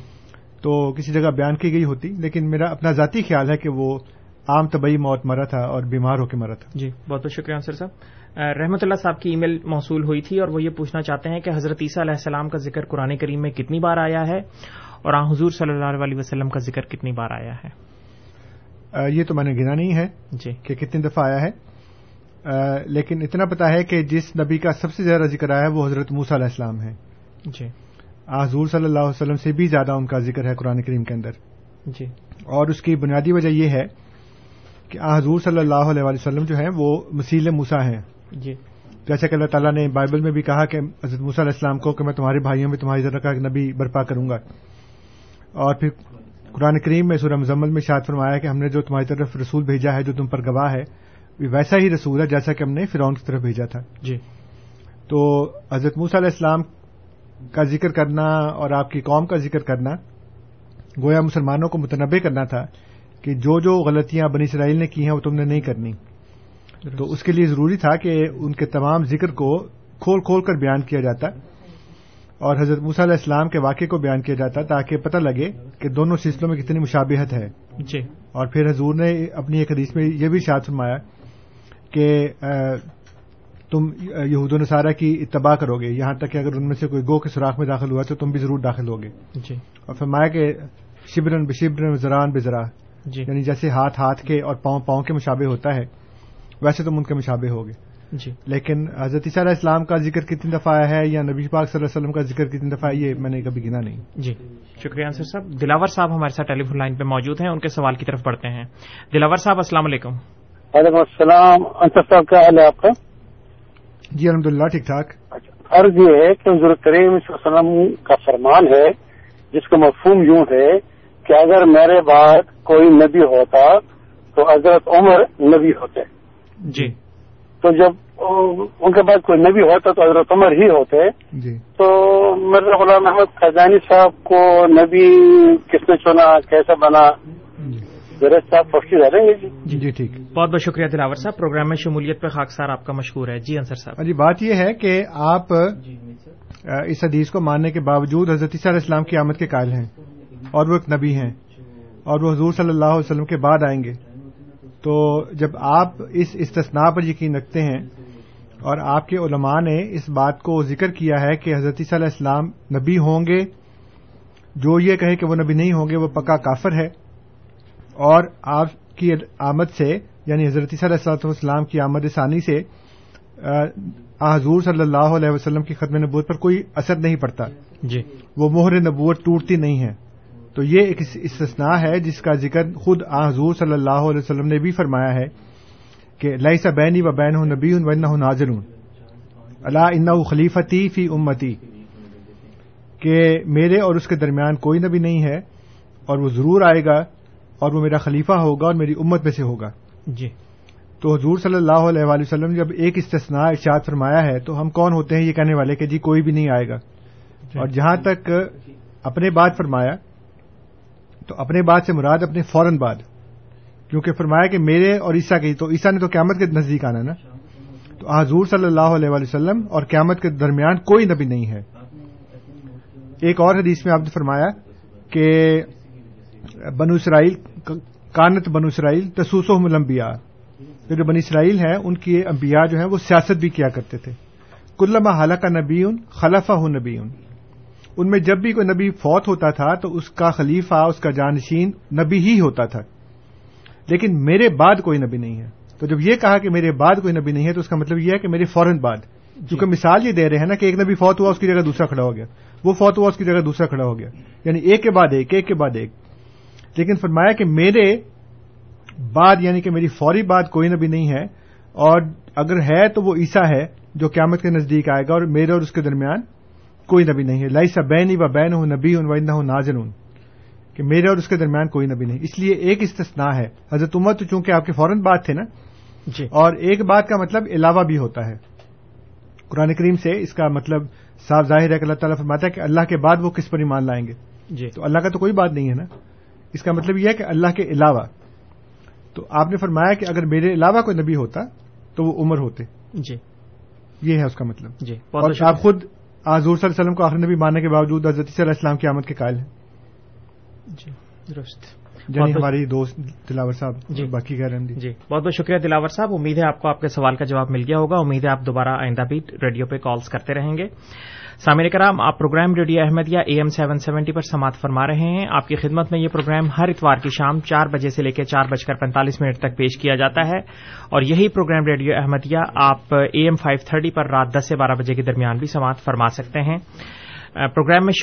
[0.61, 3.99] تو کسی جگہ بیان کی گئی ہوتی لیکن میرا اپنا ذاتی خیال ہے کہ وہ
[4.47, 7.55] عام طبی موت مرا تھا اور بیمار ہو کے مرا تھا۔ جی۔ بہت بہت شکریہ
[7.55, 7.89] انصر صاحب۔
[8.37, 11.39] رحمت اللہ صاحب کی ای میل موصول ہوئی تھی اور وہ یہ پوچھنا چاہتے ہیں
[11.39, 14.37] کہ حضرت عیسیٰ علیہ السلام کا ذکر قرآن کریم میں کتنی بار آیا ہے
[15.01, 17.92] اور آ حضور صلی اللہ علیہ وسلم کا ذکر کتنی بار آیا ہے؟
[18.95, 21.73] یہ تو میں نے گنا نہیں ہے جی۔ کہ کتنی دفعہ آیا ہے۔
[22.85, 25.87] لیکن اتنا پتا ہے کہ جس نبی کا سب سے زیادہ ذکر آیا ہے وہ
[25.87, 26.93] حضرت موسا علیہ السلام ہے
[27.45, 27.67] جی۔
[28.27, 31.13] حضور صلی اللہ علیہ وسلم سے بھی زیادہ ان کا ذکر ہے قرآن کریم کے
[31.13, 31.31] اندر۔
[31.85, 33.83] جی۔ اور اس کی بنیادی وجہ یہ ہے
[34.89, 38.01] کہ حضور صلی اللہ علیہ وسلم جو ہیں وہ مسیل موسا ہیں۔
[38.31, 38.53] جی۔
[39.07, 41.93] جیسا کہ اللہ تعالیٰ نے بائبل میں بھی کہا کہ حضرت موسیٰ علیہ السلام کو
[41.93, 44.35] کہ میں تمہارے بھائیوں میں تمہاری طرح کا ایک نبی برپا کروں گا۔
[45.51, 45.89] اور پھر
[46.53, 49.63] قرآن کریم میں سورہ مزمل میں شاد فرمایا کہ ہم نے جو تمہاری طرف رسول
[49.63, 50.83] بھیجا ہے جو تم پر گواہ ہے
[51.39, 54.17] ویسا ہی رسول ہے جیسا کہ ہم نے فرعون کی طرف بھیجا تھا۔ جی۔
[55.09, 56.61] تو حضرت موسیٰ علیہ السلام
[57.47, 59.89] کا ذکر کرنا اور آپ کی قوم کا ذکر کرنا
[61.03, 62.65] گویا مسلمانوں کو متنوع کرنا تھا
[63.21, 65.91] کہ جو جو غلطیاں بنی اسرائیل نے کی ہیں وہ تم نے نہیں کرنی۔
[66.97, 69.57] تو اس کے لیے ضروری تھا کہ ان کے تمام ذکر کو
[69.99, 71.27] کھول کھول کر بیان کیا جاتا۔
[72.43, 75.89] اور حضرت موسیٰ علیہ السلام کے واقعے کو بیان کیا جاتا تاکہ پتہ لگے کہ
[75.89, 77.47] دونوں سلسلوں میں کتنی مشابہت ہے۔
[77.79, 77.99] جی۔
[78.31, 80.97] اور پھر حضور نے اپنی ایک حدیث میں یہ بھی شاد فرمایا
[81.91, 82.27] کہ
[83.71, 83.87] تم
[84.25, 87.03] یہود و نصارہ کی اتباع کرو گے۔ یہاں تک کہ اگر ان میں سے کوئی
[87.03, 90.27] گو کے سوراخ میں داخل ہوا تو تم بھی ضرور داخل ہوگے۔ جی۔ اور فرمایا
[90.27, 90.53] کہ
[91.15, 92.61] شبرن بشبرن زران بزرا۔
[93.05, 95.85] جی۔ یعنی جیسے ہاتھ ہاتھ کے اور پاؤں پاؤں کے مشابے ہوتا ہے
[96.61, 100.51] ویسے تم ان کے مشابے ہوگے۔ جی۔ لیکن حضرت عیسیٰ علیہ السلام کا ذکر کتنی
[100.51, 103.13] دفعہ ہے یا نبی پاک صلی اللہ علیہ وسلم کا ذکر کتنی دفعہ ہے یہ
[103.19, 104.33] میں نے کبھی گنا نہیں۔ جی۔
[104.83, 107.67] شکریہ انصر صاحب۔ دلاور صاحب ہمارے ساتھ ٹیلی فون لائن پہ موجود ہیں ان کے
[107.67, 108.63] سوال کی طرف بڑھتے ہیں۔
[109.13, 110.09] دلاور صاحب السلام علیکم۔
[110.73, 112.89] وعلیکم السلام۔ انصر صاحب کیا حال ہے آپ کا؟
[114.11, 115.11] جی الحمد للہ ٹھیک ٹھاک۔
[115.71, 118.89] عرض یہ ہے کہ حضور کریم صلی اللہ علیہ وسلم کا فرمان ہے
[119.53, 120.79] جس کا مفہوم یوں ہے
[121.23, 123.79] کہ اگر میرے بعد کوئی نبی ہوتا
[124.35, 126.01] تو حضرت عمر نبی ہوتے۔
[126.59, 126.87] جی۔
[127.61, 128.02] تو جب
[128.81, 131.85] ان کے بعد کوئی نبی ہوتا تو حضرت عمر ہی ہوتے۔ جی۔ تو
[132.35, 135.17] مرزا غلام احمد خزانی صاحب کو نبی
[135.57, 137.11] کس نے چنا کیسے بنا؟
[138.23, 142.27] صاحب رہیں گے جی۔ جی ٹھیک۔ بہت بہت شکریہ دلاور صاحب پروگرام میں شمولیت پہ
[142.27, 145.53] خاکسار آپ کا مشہور ہے۔ جی انصر صاحب۔ جی بات یہ ہے کہ آپ
[146.63, 149.85] اس حدیث کو ماننے کے باوجود حضرت علیہ السلام کی آمد کے قائل ہیں
[150.51, 151.31] اور وہ ایک نبی ہیں
[152.03, 154.13] اور وہ حضور صلی اللہ علیہ وسلم کے بعد آئیں گے۔
[154.83, 158.02] تو جب آپ اس استثناء پر یقین رکھتے ہیں
[158.63, 162.07] اور آپ کے علماء نے اس بات کو ذکر کیا ہے کہ حضرت عیسیٰ علیہ
[162.07, 162.45] السلام
[162.79, 163.39] نبی ہوں گے۔
[164.55, 166.85] جو یہ کہے کہ وہ نبی نہیں ہوں گے وہ پکا کافر ہے۔
[167.93, 172.57] اور آپ کی آمد سے یعنی حضرت عیسیٰ علیہ والسلام کی آمد ثانی سے
[174.21, 177.43] حضور صلی اللہ علیہ وسلم کی ختم نبوت پر کوئی اثر نہیں پڑتا۔
[177.83, 178.01] جی۔
[178.37, 179.93] وہ مہر نبوت ٹوٹتی نہیں ہے۔
[180.55, 184.47] تو یہ ایک استثناء ہے جس کا ذکر خود آ حضور صلی اللہ علیہ وسلم
[184.47, 185.52] نے بھی فرمایا ہے۔
[186.23, 188.61] کہ لئیسا بینی و بین ہوں نبی ہوں ون ناظر ہوں
[189.63, 191.55] اللہ ان خلیفتی فی امتی
[192.99, 195.35] کہ میرے اور اس کے درمیان کوئی نبی نہیں ہے
[196.05, 196.99] اور وہ ضرور آئے گا
[197.59, 199.69] اور وہ میرا خلیفہ ہوگا اور میری امت میں سے ہوگا۔
[200.07, 200.29] جی۔
[201.01, 204.69] تو حضور صلی اللہ علیہ وآلہ وسلم جب ایک استثناء ارشاد فرمایا ہے تو ہم
[204.69, 206.75] کون ہوتے ہیں یہ کہنے والے کہ جی کوئی بھی نہیں آئے گا؟
[207.59, 208.31] اور جہاں تک
[209.03, 209.91] اپنے بات فرمایا
[211.27, 212.95] تو اپنے بات سے مراد اپنے فوراً بعد۔
[213.93, 217.01] کیونکہ فرمایا کہ میرے اور عیسیٰ کی تو عیسیٰ نے تو قیامت کے نزدیک آنا
[217.01, 217.13] نا؟
[217.99, 221.61] تو حضور صلی اللہ علیہ وسلم اور قیامت کے درمیان کوئی نبی نہیں ہے۔
[223.21, 224.45] ایک اور حدیث میں آپ نے فرمایا
[225.09, 225.61] کہ
[226.77, 227.33] بنو اسرائیل،
[228.13, 230.11] کانت بنو اسرائیل تسوس و ملمبیا
[230.89, 234.11] جو بنی اسرائیل ہیں، ان کی انبیاء جو ہیں، وہ سیاست بھی کیا کرتے تھے۔
[234.79, 237.09] کلما حالہ کا نبی ان خلفہ ہوں نبی ان
[237.97, 241.09] ان میں جب بھی کوئی نبی فوت ہوتا تھا، تو اس کا خلیفہ، اس کا
[241.09, 242.79] جانشین نبی ہی ہوتا تھا۔
[243.89, 247.13] لیکن میرے بعد کوئی نبی نہیں ہے۔ تو جب یہ کہا کہ میرے بعد کوئی
[247.13, 248.97] نبی نہیں ہے تو اس کا مطلب یہ ہے کہ میرے فوراً بعد۔
[249.49, 251.61] کیونکہ مثال یہ دے رہے ہیں نا کہ ایک نبی فوت ہوا، اس کی جگہ
[251.61, 252.25] دوسرا کھڑا ہو گیا۔
[252.63, 254.09] وہ فوت ہوا، اس کی جگہ دوسرا کھڑا ہو گیا۔
[254.45, 255.89] یعنی ایک کے بعد ایک ایک کے بعد ایک۔
[256.77, 257.97] لیکن فرمایا کہ میرے
[259.13, 261.23] بعد یعنی کہ میری فوری بات کوئی نبی نہیں ہے۔
[261.71, 262.01] اور
[262.35, 263.65] اگر ہے تو وہ عیسا ہے،
[263.95, 266.21] جو قیامت کے نزدیک آئے گا اور میرے اور اس کے درمیان
[266.87, 269.91] کوئی نبی نہیں ہے۔ لائسا بین و بین ہوں نبی ہوں وائندہ ہوں نازن ہوں
[270.73, 273.95] کہ میرے اور اس کے درمیان کوئی نبی نہیں۔ اس لیے ایک استثناء ہے۔ حضرت
[273.95, 275.41] عمر تو چونکہ آپ کے فوراً بات تھے نا؟
[276.07, 278.35] جی۔ اور ایک بات کا مطلب علاوہ بھی ہوتا ہے۔
[279.49, 280.83] قرآن کریم سے اس کا مطلب
[281.27, 283.59] صاف ظاہر ہے کہ اللہ تعالیٰ فرماتا ہے کہ اللہ کے بعد وہ کس پر
[283.59, 284.13] ایمان لائیں گے؟
[284.49, 285.83] جی۔ تو اللہ کا تو کوئی بات نہیں ہے نا؟
[286.53, 288.03] اس کا مطلب یہ ہے کہ اللہ کے علاوہ۔
[289.13, 291.39] تو آپ نے فرمایا کہ اگر میرے علاوہ کوئی نبی ہوتا
[291.95, 293.15] تو وہ عمر ہوتے۔ جی۔
[294.01, 297.03] یہ ہے اس کا مطلب۔ جی اور آپ خود حضور صلی اللہ علیہ وسلم کو
[297.03, 299.62] آخر نبی ماننے کے باوجود حضرت صلی اللہ علیہ السلام کی آمد کے قائل ہیں۔
[300.67, 300.91] جی
[301.35, 302.97] درست۔ یعنی بہت- ہماری دوست
[303.29, 304.37] دلاور صاحب جی۔ باقی
[304.75, 307.49] جی بہت بہت شکریہ دلاور صاحب۔ امید ہے آپ کو آپ کے سوال کا جواب
[307.49, 310.67] مل گیا ہوگا۔ امید ہے آپ دوبارہ آئندہ بھی ریڈیو پہ کالز کرتے رہیں گے۔
[311.37, 315.25] سامعین کرام آپ program radio Ahmadiyya A M seven seventy پر سماعت فرما رہے ہیں۔
[315.29, 318.23] آپ کی خدمت میں یہ پروگرام ہر اتوار کی شام چار بجے سے لے کے
[318.23, 320.37] چار بج کر پینتالیس منٹ تک پیش کیا جاتا ہے۔
[320.89, 324.75] اور یہی پروگرام ریڈیو احمدیہ آپ اے ایم فائیو تھرٹی پر رات دس سے بارہ
[324.75, 326.57] بجے کے درمیان بھی سماعت فرما سکتے ہیں۔
[327.33, 327.93] پروگرام میں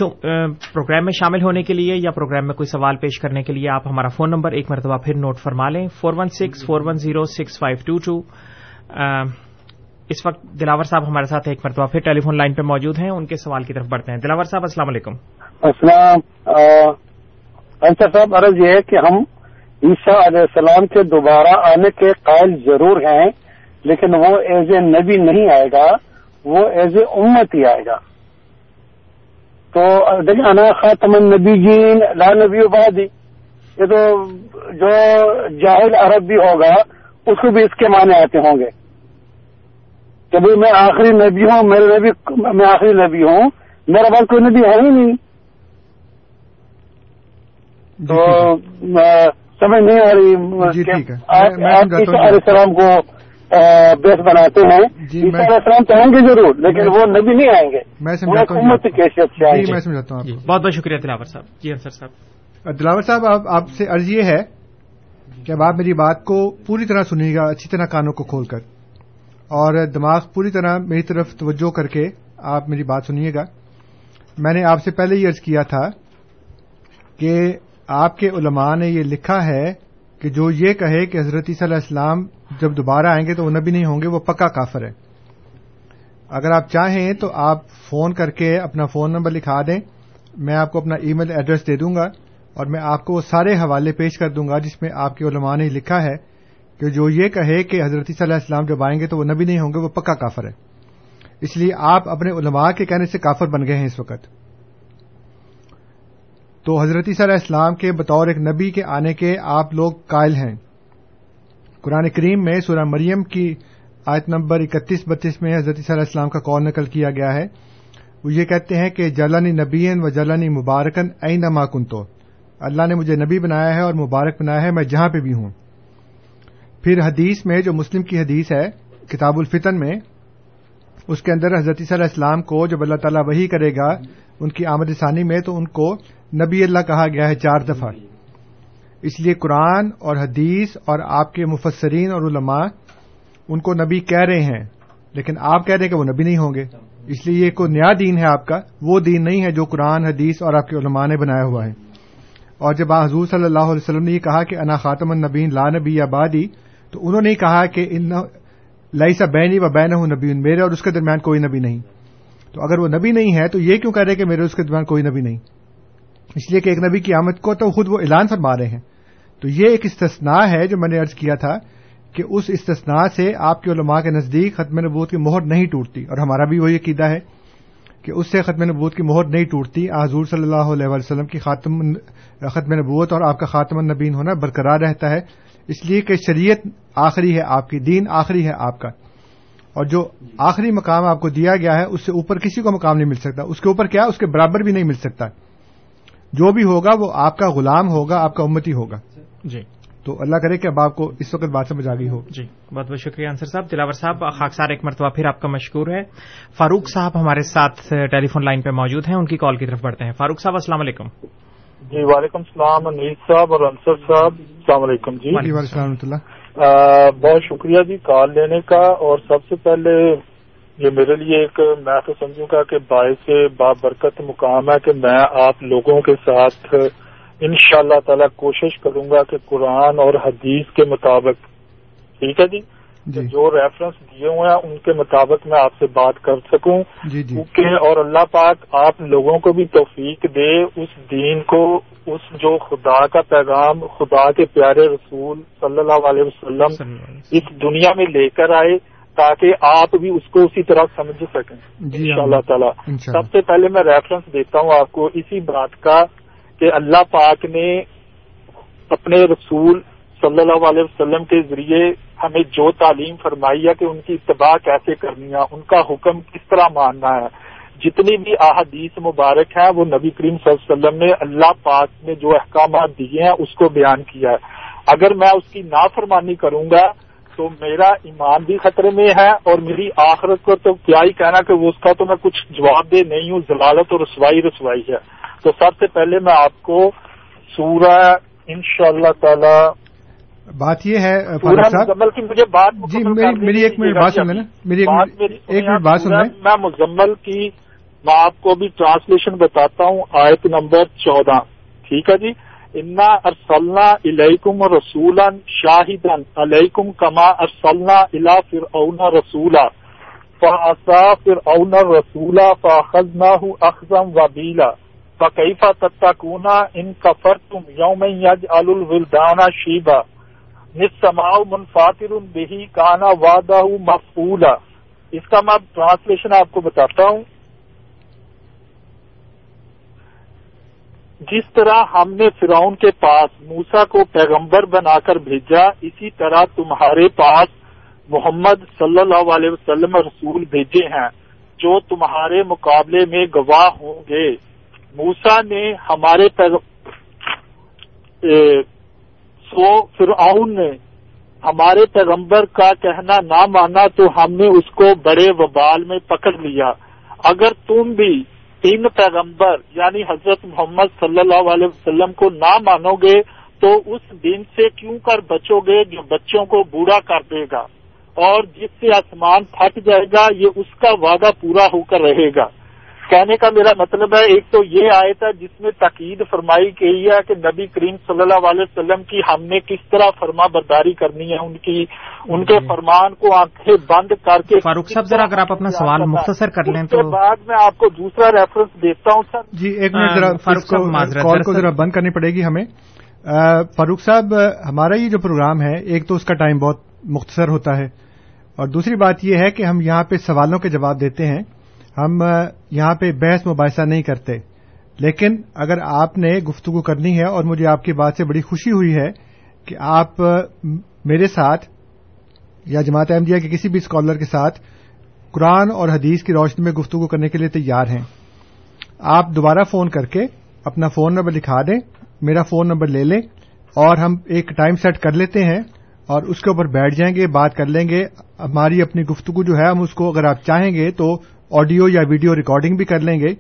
[0.74, 3.68] پروگرام میں شامل ہونے کے لیے یا پروگرام میں کوئی سوال پیش کرنے کے لیے
[3.68, 6.94] آپ ہمارا فون نمبر ایک مرتبہ پھر نوٹ فرما لیں۔ Four one six, four one
[6.94, 8.18] zero, six five two two.
[10.08, 13.10] اس وقت دلاور صاحب ہمارے ساتھ ایک مرتبہ پھر ٹیلی فون لائن پہ موجود ہیں۔
[13.10, 15.12] ان کے سوال کی طرف بڑھتے ہیں۔ دلاور صاحب، السلام علیکم۔
[15.62, 16.18] السلام
[17.82, 19.16] انصر صاحب، عرض یہ ہے کہ ہم
[19.82, 23.30] عیسیٰ علیہ السلام کے دوبارہ آنے کے قائل ضرور ہیں،
[23.84, 25.86] لیکن وہ ایز اے نبی نہیں آئے گا،
[26.44, 28.09] وہ ایز اے امت ہی آئے گا۔
[29.74, 29.82] تو
[30.22, 33.04] دیکھیں انا خاتم النبی جین لا نبی بعدی
[33.78, 34.24] یہ تو
[34.72, 34.88] جو
[35.58, 36.74] جاہل عرب بھی ہوگا
[37.26, 38.70] اس کو بھی اس کے معنی آتے ہوں گے
[40.32, 42.10] کہ بھائی میں آخری نبی ہوں میرے نبی
[42.54, 43.50] میں آخری نبی ہوں
[43.88, 45.12] میرا بعد کوئی نبی ہے ہی نہیں
[47.98, 48.20] جی، تو۔
[48.98, 49.24] آ،
[49.60, 50.34] سمجھ نہیں آ رہی
[50.72, 52.90] جی،۔ آپ۔ علیہ السلام کو
[54.02, 57.48] بیس بناتے ہیں۔ جی، عیسیٰ علیہ السلام تو آئیں گے ضرور لیکن وہ نبی نہیں
[57.48, 60.74] آئیں گے۔ میں سمجھاتا ہوں جی جی گے۔ میں سمجھاتا ہوں آپ جی بہت بہت
[60.74, 62.10] شکریہ دلاور صاحب۔ جی انصر صاحب۔
[62.78, 64.60] دلاور صاحب اب آپ سے عرض یہ ہے
[65.44, 68.44] کہ اب آپ میری بات کو پوری طرح سنیے گا اچھی طرح کانوں کو کھول
[68.44, 68.58] کر۔
[69.48, 72.08] اور دماغ پوری طرح میری طرف توجہ کر کے
[72.38, 73.44] آپ میری بات سنیے گا۔
[74.38, 75.88] میں نے آپ سے پہلے ہی عرض کیا تھا
[77.16, 77.52] کہ
[77.88, 79.89] آپ کے علماء نے یہ لکھا ہے
[80.20, 82.26] کہ جو یہ کہے کہ حضرت عیسیٰ علیہ السلام
[82.60, 84.92] جب دوبارہ آئیں گے تو وہ نبی نہیں ہوں گے، وہ پکا کافر ہے
[86.30, 89.78] اگر آپ چاہیں تو آپ فون کر کے اپنا فون نمبر لکھا دیں،
[90.36, 92.04] میں آپ کو اپنا ای میل ایڈریس دے دوں گا
[92.56, 95.24] اور میں آپ کو وہ سارے حوالے پیش کر دوں گا جس میں آپ کے
[95.24, 96.16] علماء نے لکھا ہے
[96.80, 99.24] کہ جو یہ کہے کہ حضرت صلی اللہ علیہ السلام جب آئیں گے تو وہ
[99.24, 100.52] نبی نہیں ہوں گے، وہ پکا کافر ہے
[101.40, 104.26] اس لیے آپ اپنے علماء کے کہنے سے کافر بن گئے ہیں اس وقت۔
[106.64, 109.92] تو حضرت صلی اللہ علیہ السلام کے بطور ایک نبی کے آنے کے آپ لوگ
[110.06, 110.54] قائل ہیں۔
[111.80, 113.54] قرآن کریم میں سورہ مریم کی
[114.06, 117.34] آیت نمبر اکتیس بتیس میں حضرت صلی اللہ علیہ السلام کا قول نقل کیا گیا
[117.34, 117.46] ہے۔
[118.24, 122.04] وہ یہ کہتے ہیں کہ جلانی نبین و جلانی مبارکن این ما کنتو۔
[122.60, 125.50] اللہ نے مجھے نبی بنایا ہے اور مبارک بنایا ہے، میں جہاں پہ بھی ہوں۔
[126.82, 128.70] پھر حدیث میں، جو مسلم کی حدیث ہے،
[129.08, 129.92] کتاب الفتن میں،
[131.08, 133.88] اس کے اندر حضرت صلی اللہ علیہ السلام کو جب اللہ تعالیٰ وہی کرے گا،
[134.40, 135.96] ان کی آمد ثانی میں، تو ان کو
[136.34, 137.90] نبی اللہ کہا گیا ہے چار دفعہ۔
[139.02, 142.66] اس لیے قرآن اور حدیث اور آپ کے مفسرین اور علماء
[143.48, 144.64] ان کو نبی کہہ رہے ہیں،
[145.12, 146.64] لیکن آپ کہہ رہے ہیں کہ وہ نبی نہیں ہوں گے۔
[147.06, 150.04] اس لیے یہ کوئی نیا دین ہے آپ کا، وہ دین نہیں ہے جو قرآن،
[150.04, 151.70] حدیث اور آپ کے علماء نے بنایا ہوا ہے۔
[152.58, 155.68] اور جب حضور صلی اللہ علیہ وسلم نے یہ کہا کہ انا خاتم النبین لا
[155.68, 156.46] نبی یا بادی
[156.90, 158.08] تو انہوں نے کہا کہ ان
[159.32, 161.78] بینی و بین ہوں نبی میرے اور اس کے درمیان کوئی نبی نہیں۔
[162.52, 164.62] تو اگر وہ نبی نہیں ہے تو یہ کیوں کہہ رہے کہ میرے اس کے
[164.62, 165.38] درمیان کوئی نبی نہیں؟
[166.34, 168.80] اس لیے کہ ایک نبی کی آمد کو تو خود وہ اعلان فرما رہے ہیں۔
[169.40, 171.58] تو یہ ایک استثناء ہے جو میں نے ارض کیا تھا
[172.12, 176.02] کہ اس استثناء سے آپ کے علماء کے نزدیک ختم نبوت کی مہر نہیں ٹوٹتی۔
[176.02, 177.18] اور ہمارا بھی وہی عقیدہ ہے
[178.02, 181.38] کہ اس سے ختم نبوت کی مہر نہیں ٹوٹتی۔ حضور صلی اللہ علیہ وسلم کی
[181.38, 181.92] خاتم
[182.48, 185.20] ختم نبوت اور آپ کا خاتم النبین ہونا برقرار رہتا ہے۔
[185.68, 188.88] اس لیے کہ شریعت آخری ہے آپ کی، دین آخری ہے آپ کا۔
[189.72, 192.96] اور جو آخری مقام آپ کو دیا گیا ہے، اس سے اوپر کسی کو مقام
[192.96, 195.26] نہیں مل سکتا۔ اس کے اوپر کیا؟ اس کے برابر بھی نہیں مل سکتا۔
[196.32, 198.96] جو بھی ہوگا وہ آپ کا غلام ہوگا آپ کا امتی ہوگا۔
[199.44, 199.62] جی۔
[200.04, 202.74] تو اللہ کرے کہ اب آپ کو اس وقت بات سمجھ آ گئی ہو۔ جی
[202.74, 206.02] بہت بہت شکریہ انصر صاحب۔ دلاور صاحب خاکسار ایک مرتبہ پھر آپ کا مشکور ہے۔
[206.58, 209.82] فاروق صاحب ہمارے ساتھ ٹیلی فون لائن پہ موجود ہیں ان کی کال کی طرف
[209.82, 211.04] بڑھتے ہیں۔ فاروق صاحب السلام علیکم۔
[211.82, 217.42] جی وعلیکم السلام انیس صاحب اور انصر صاحب۔ السلام علیکم جی۔ وعلیکم السلام اللہ۔ بہت
[217.44, 220.14] شکریہ جی کال لینے کا۔ اور سب سے پہلے
[220.80, 225.18] یہ میرے لیے ایک میں تو سمجھوں گا کہ باعث بابرکت مقام ہے کہ میں
[225.32, 226.74] آپ لوگوں کے ساتھ
[227.40, 231.46] ان شاء اللہ تعالی کوشش کروں گا کہ قرآن اور حدیث کے مطابق
[232.18, 232.60] ٹھیک ہے جی؟
[233.06, 236.82] جی۔ جو ریفرنس دیے ہوئے ہیں ان کے مطابق میں آپ سے بات کر سکوں۔
[237.04, 241.80] جی جی۔ کیونکہ اور اللہ پاک آپ لوگوں کو بھی توفیق دے اس دین کو
[242.06, 246.94] اس جو خدا کا پیغام خدا کے پیارے رسول صلی اللہ علیہ وسلم۔
[247.30, 251.56] اس دنیا میں لے کر آئے۔ تاکہ آپ بھی اس کو اسی طرح سمجھ سکیں۔
[251.80, 255.40] جی ان شاء اللہ تعالیٰ۔ سب سے پہلے میں ریفرنس دیتا ہوں آپ کو اسی
[255.40, 256.04] بات کا
[256.58, 257.80] کہ اللہ پاک نے
[258.90, 259.80] اپنے رسول
[260.20, 261.90] صلی اللہ علیہ وسلم کے ذریعے
[262.22, 266.20] ہمیں جو تعلیم فرمائی ہے کہ ان کی اتباع کیسے کرنی ہے ان کا حکم
[266.20, 267.50] کس طرح ماننا ہے۔
[267.84, 271.88] جتنی بھی احادیث مبارک ہیں وہ نبی کریم صلی اللہ علیہ وسلم نے اللہ پاک
[272.02, 274.36] نے جو احکامات دیے ہیں اس کو بیان کیا ہے۔
[274.86, 277.09] اگر میں اس کی نافرمانی کروں گا
[277.40, 281.40] تو میرا ایمان بھی خطرے میں ہے اور میری آخرت کو تو کیا ہی کہنا
[281.40, 284.96] کہ اس کا تو میں کچھ جواب دہ نہیں ہوں ضلالت اور رسوائی رسوائی ہے۔
[285.42, 286.90] تو سب سے پہلے میں آپ کو
[287.56, 288.14] سورہ
[288.46, 289.68] ان شاء اللہ تعالی
[290.58, 292.98] بات یہ ہے سورہ مزمل کی مجھے بات جی
[293.44, 294.26] میری ایک منٹ بات سن۔
[294.64, 294.82] میری
[295.48, 297.48] ایک منٹ بات سن میں مزمل کی
[298.04, 301.38] میں آپ کو بھی ٹرانسلیشن بتاتا ہوں آیت نمبر چودہ۔
[301.88, 309.66] ٹھیک ہے جی؟ انا ارسلنا الیکم رسولا شاہدا علیکم کما ارسلنا الا فرعون رسولا
[310.42, 314.74] فعصا فرعون الرسول فاخذناه اخذا وبيلا
[315.20, 320.04] فكيف تتقون ان كفرتم يوما يجعل الولدان شيبا
[320.76, 324.54] نسماء منفاطر به كان وعده مفعولا
[325.12, 327.22] اس کا میں ٹرانسلیشن آپ کو بتاتا ہوں۔
[331.20, 336.44] جس طرح ہم نے فرعون کے پاس موسا کو پیغمبر بنا کر بھیجا، اسی طرح
[336.54, 337.48] تمہارے پاس
[338.08, 341.08] محمد صلی اللہ علیہ وسلم رسول بھیجے ہیں
[341.58, 344.28] جو تمہارے مقابلے میں گواہ ہوں گے۔
[344.96, 346.28] موسا نے ہمارے
[349.46, 350.70] سو فرعون نے
[351.44, 356.32] ہمارے پیغمبر کا کہنا نہ مانا تو ہم نے اس کو بڑے وبال میں پکڑ
[356.38, 356.70] لیا۔
[357.24, 358.12] اگر تم بھی
[358.62, 363.20] تین پیغمبر یعنی حضرت محمد صلی اللہ علیہ وسلم کو نہ مانو گے
[363.60, 367.66] تو اس دن سے کیوں کر بچو گے جو بچوں کو بوڑھا کر دے گا؟
[368.16, 372.28] اور جس سے آسمان پھٹ جائے گا، یہ اس کا وعدہ پورا ہو کر رہے
[372.36, 372.46] گا۔
[373.10, 377.06] کہنے کا میرا مطلب ہے ایک تو یہ آئے تھا جس میں تقید فرمائی گئی
[377.06, 380.92] ہے کہ نبی کریم صلی اللہ علیہ وسلم کی ہم نے کس طرح فرما برداری
[380.92, 381.84] کرنی ہے ان کی
[382.28, 386.00] ان کے فرمان کو آنکھیں بند کر کے فاروق صاحب ذرا اگر آپ اپنا سوال
[386.06, 389.94] مختصر کر لیں تو بعد میں آپ کو دوسرا ریفرنس دیتا ہوں سر۔ جی ایک
[389.94, 392.64] منٹ ذرا فاروق صاحب کال کو ذرا بند کرنی پڑے گی ہمیں۔
[393.76, 394.34] فاروق صاحب
[394.68, 397.84] ہمارا یہ جو پروگرام ہے ایک تو اس کا ٹائم بہت مختصر ہوتا ہے۔
[398.56, 401.42] اور دوسری بات یہ ہے کہ ہم یہاں پہ سوالوں کے جواب دیتے ہیں۔
[401.98, 402.18] ہم
[402.70, 404.32] یہاں پہ بحث مباحثہ نہیں کرتے۔
[404.98, 408.70] لیکن اگر آپ نے گفتگو کرنی ہے اور مجھے آپ کی بات سے بڑی خوشی
[408.70, 409.10] ہوئی ہے
[409.64, 410.20] کہ آپ
[411.04, 411.66] میرے ساتھ
[412.66, 414.60] یا جماعت احمدیہ کے کسی بھی اسکالر کے ساتھ
[415.30, 418.02] قرآن اور حدیث کی روشنی میں گفتگو کرنے کے لیے تیار ہیں۔
[418.98, 420.20] آپ دوبارہ فون کر کے
[420.64, 421.78] اپنا فون نمبر لکھا دیں،
[422.22, 423.20] میرا فون نمبر لے لیں
[423.74, 425.60] اور ہم ایک ٹائم سیٹ کر لیتے ہیں
[426.06, 428.04] اور اس کے اوپر بیٹھ جائیں گے، بات کر لیں گے۔
[428.38, 431.16] ہماری اپنی گفتگو جو ہے، ہم اس کو اگر آپ چاہیں گے تو
[431.50, 433.32] آڈیو یا ویڈیو ریکارڈنگ بھی کر لیں گے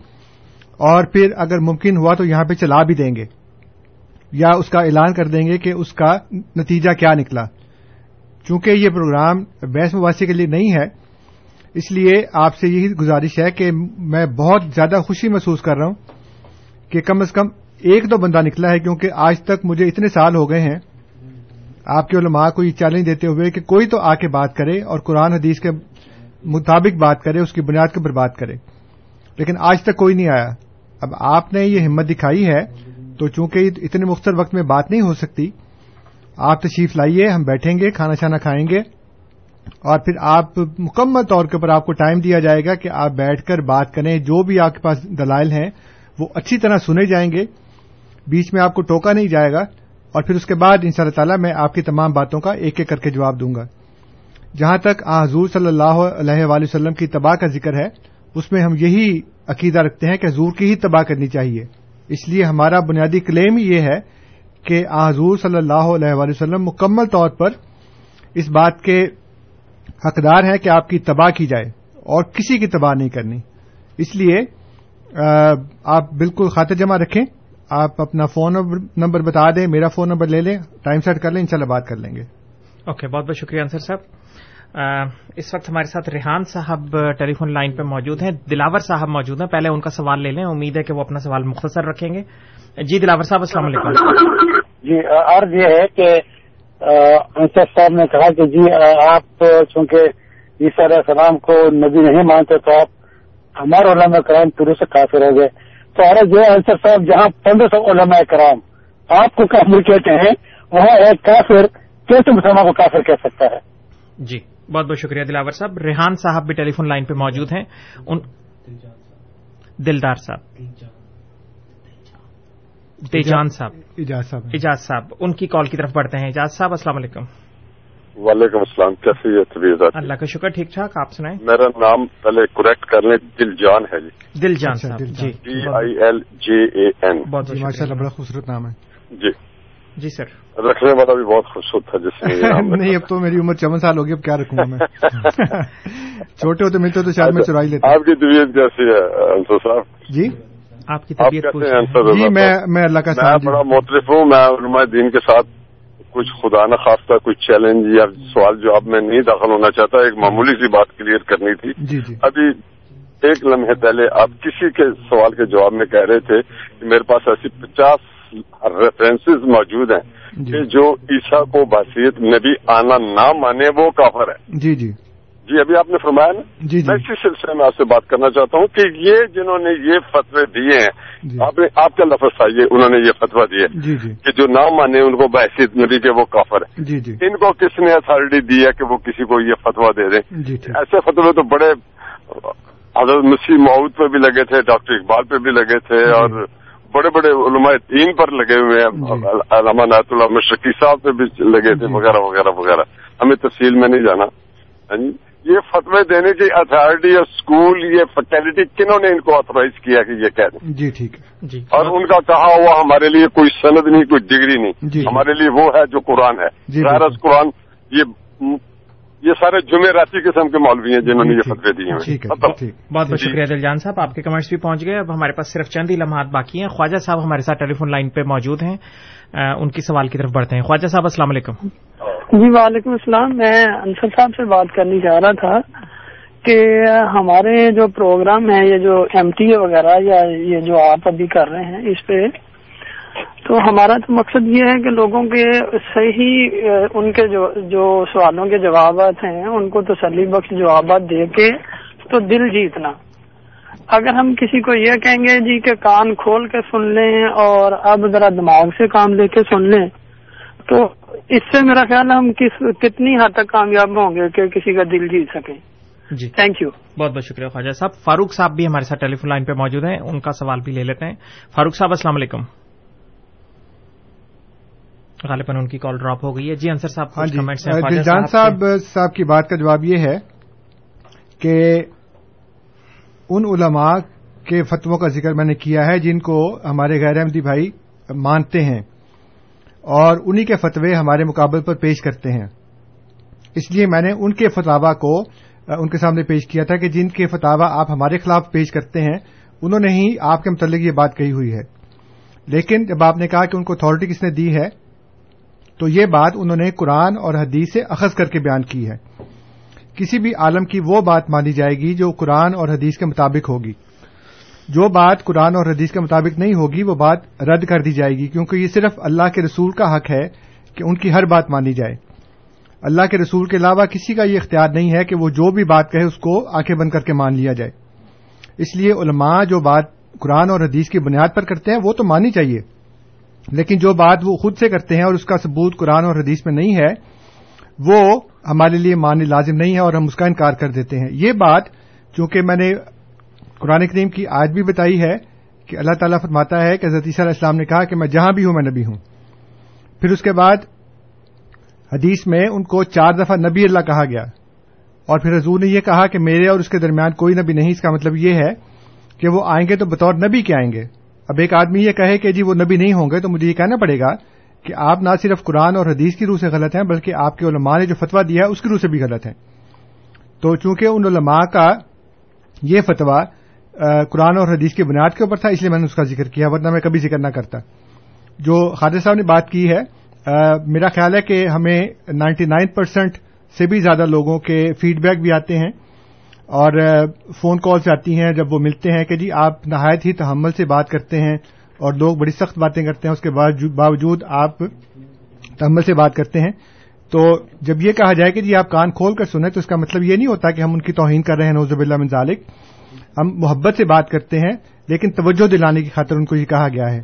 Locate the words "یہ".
8.70-8.88, 22.62-22.70, 31.60-31.80, 63.58-63.80, 95.54-95.66, 106.38-106.52, 178.94-179.14, 179.94-179.98, 182.56-182.66, 182.98-183.12, 189.40-189.54, 205.44-205.58, 207.84-208.04, 210.12-210.28, 217.92-218.04, 219.22-219.32, 221.34-221.40, 238.66-238.78, 240.26-240.60, 244.46-244.64, 254.74-254.92, 279.84-279.98, 300.80-300.90, 305.88-306.06, 318.56-318.66, 324.22-324.36, 341.10-341.32, 355.66-355.80, 358.16-358.34, 361.84-361.92, 363.46-363.52, 372.62-372.80, 397.82-397.92, 400.02-400.16, 406.36-406.44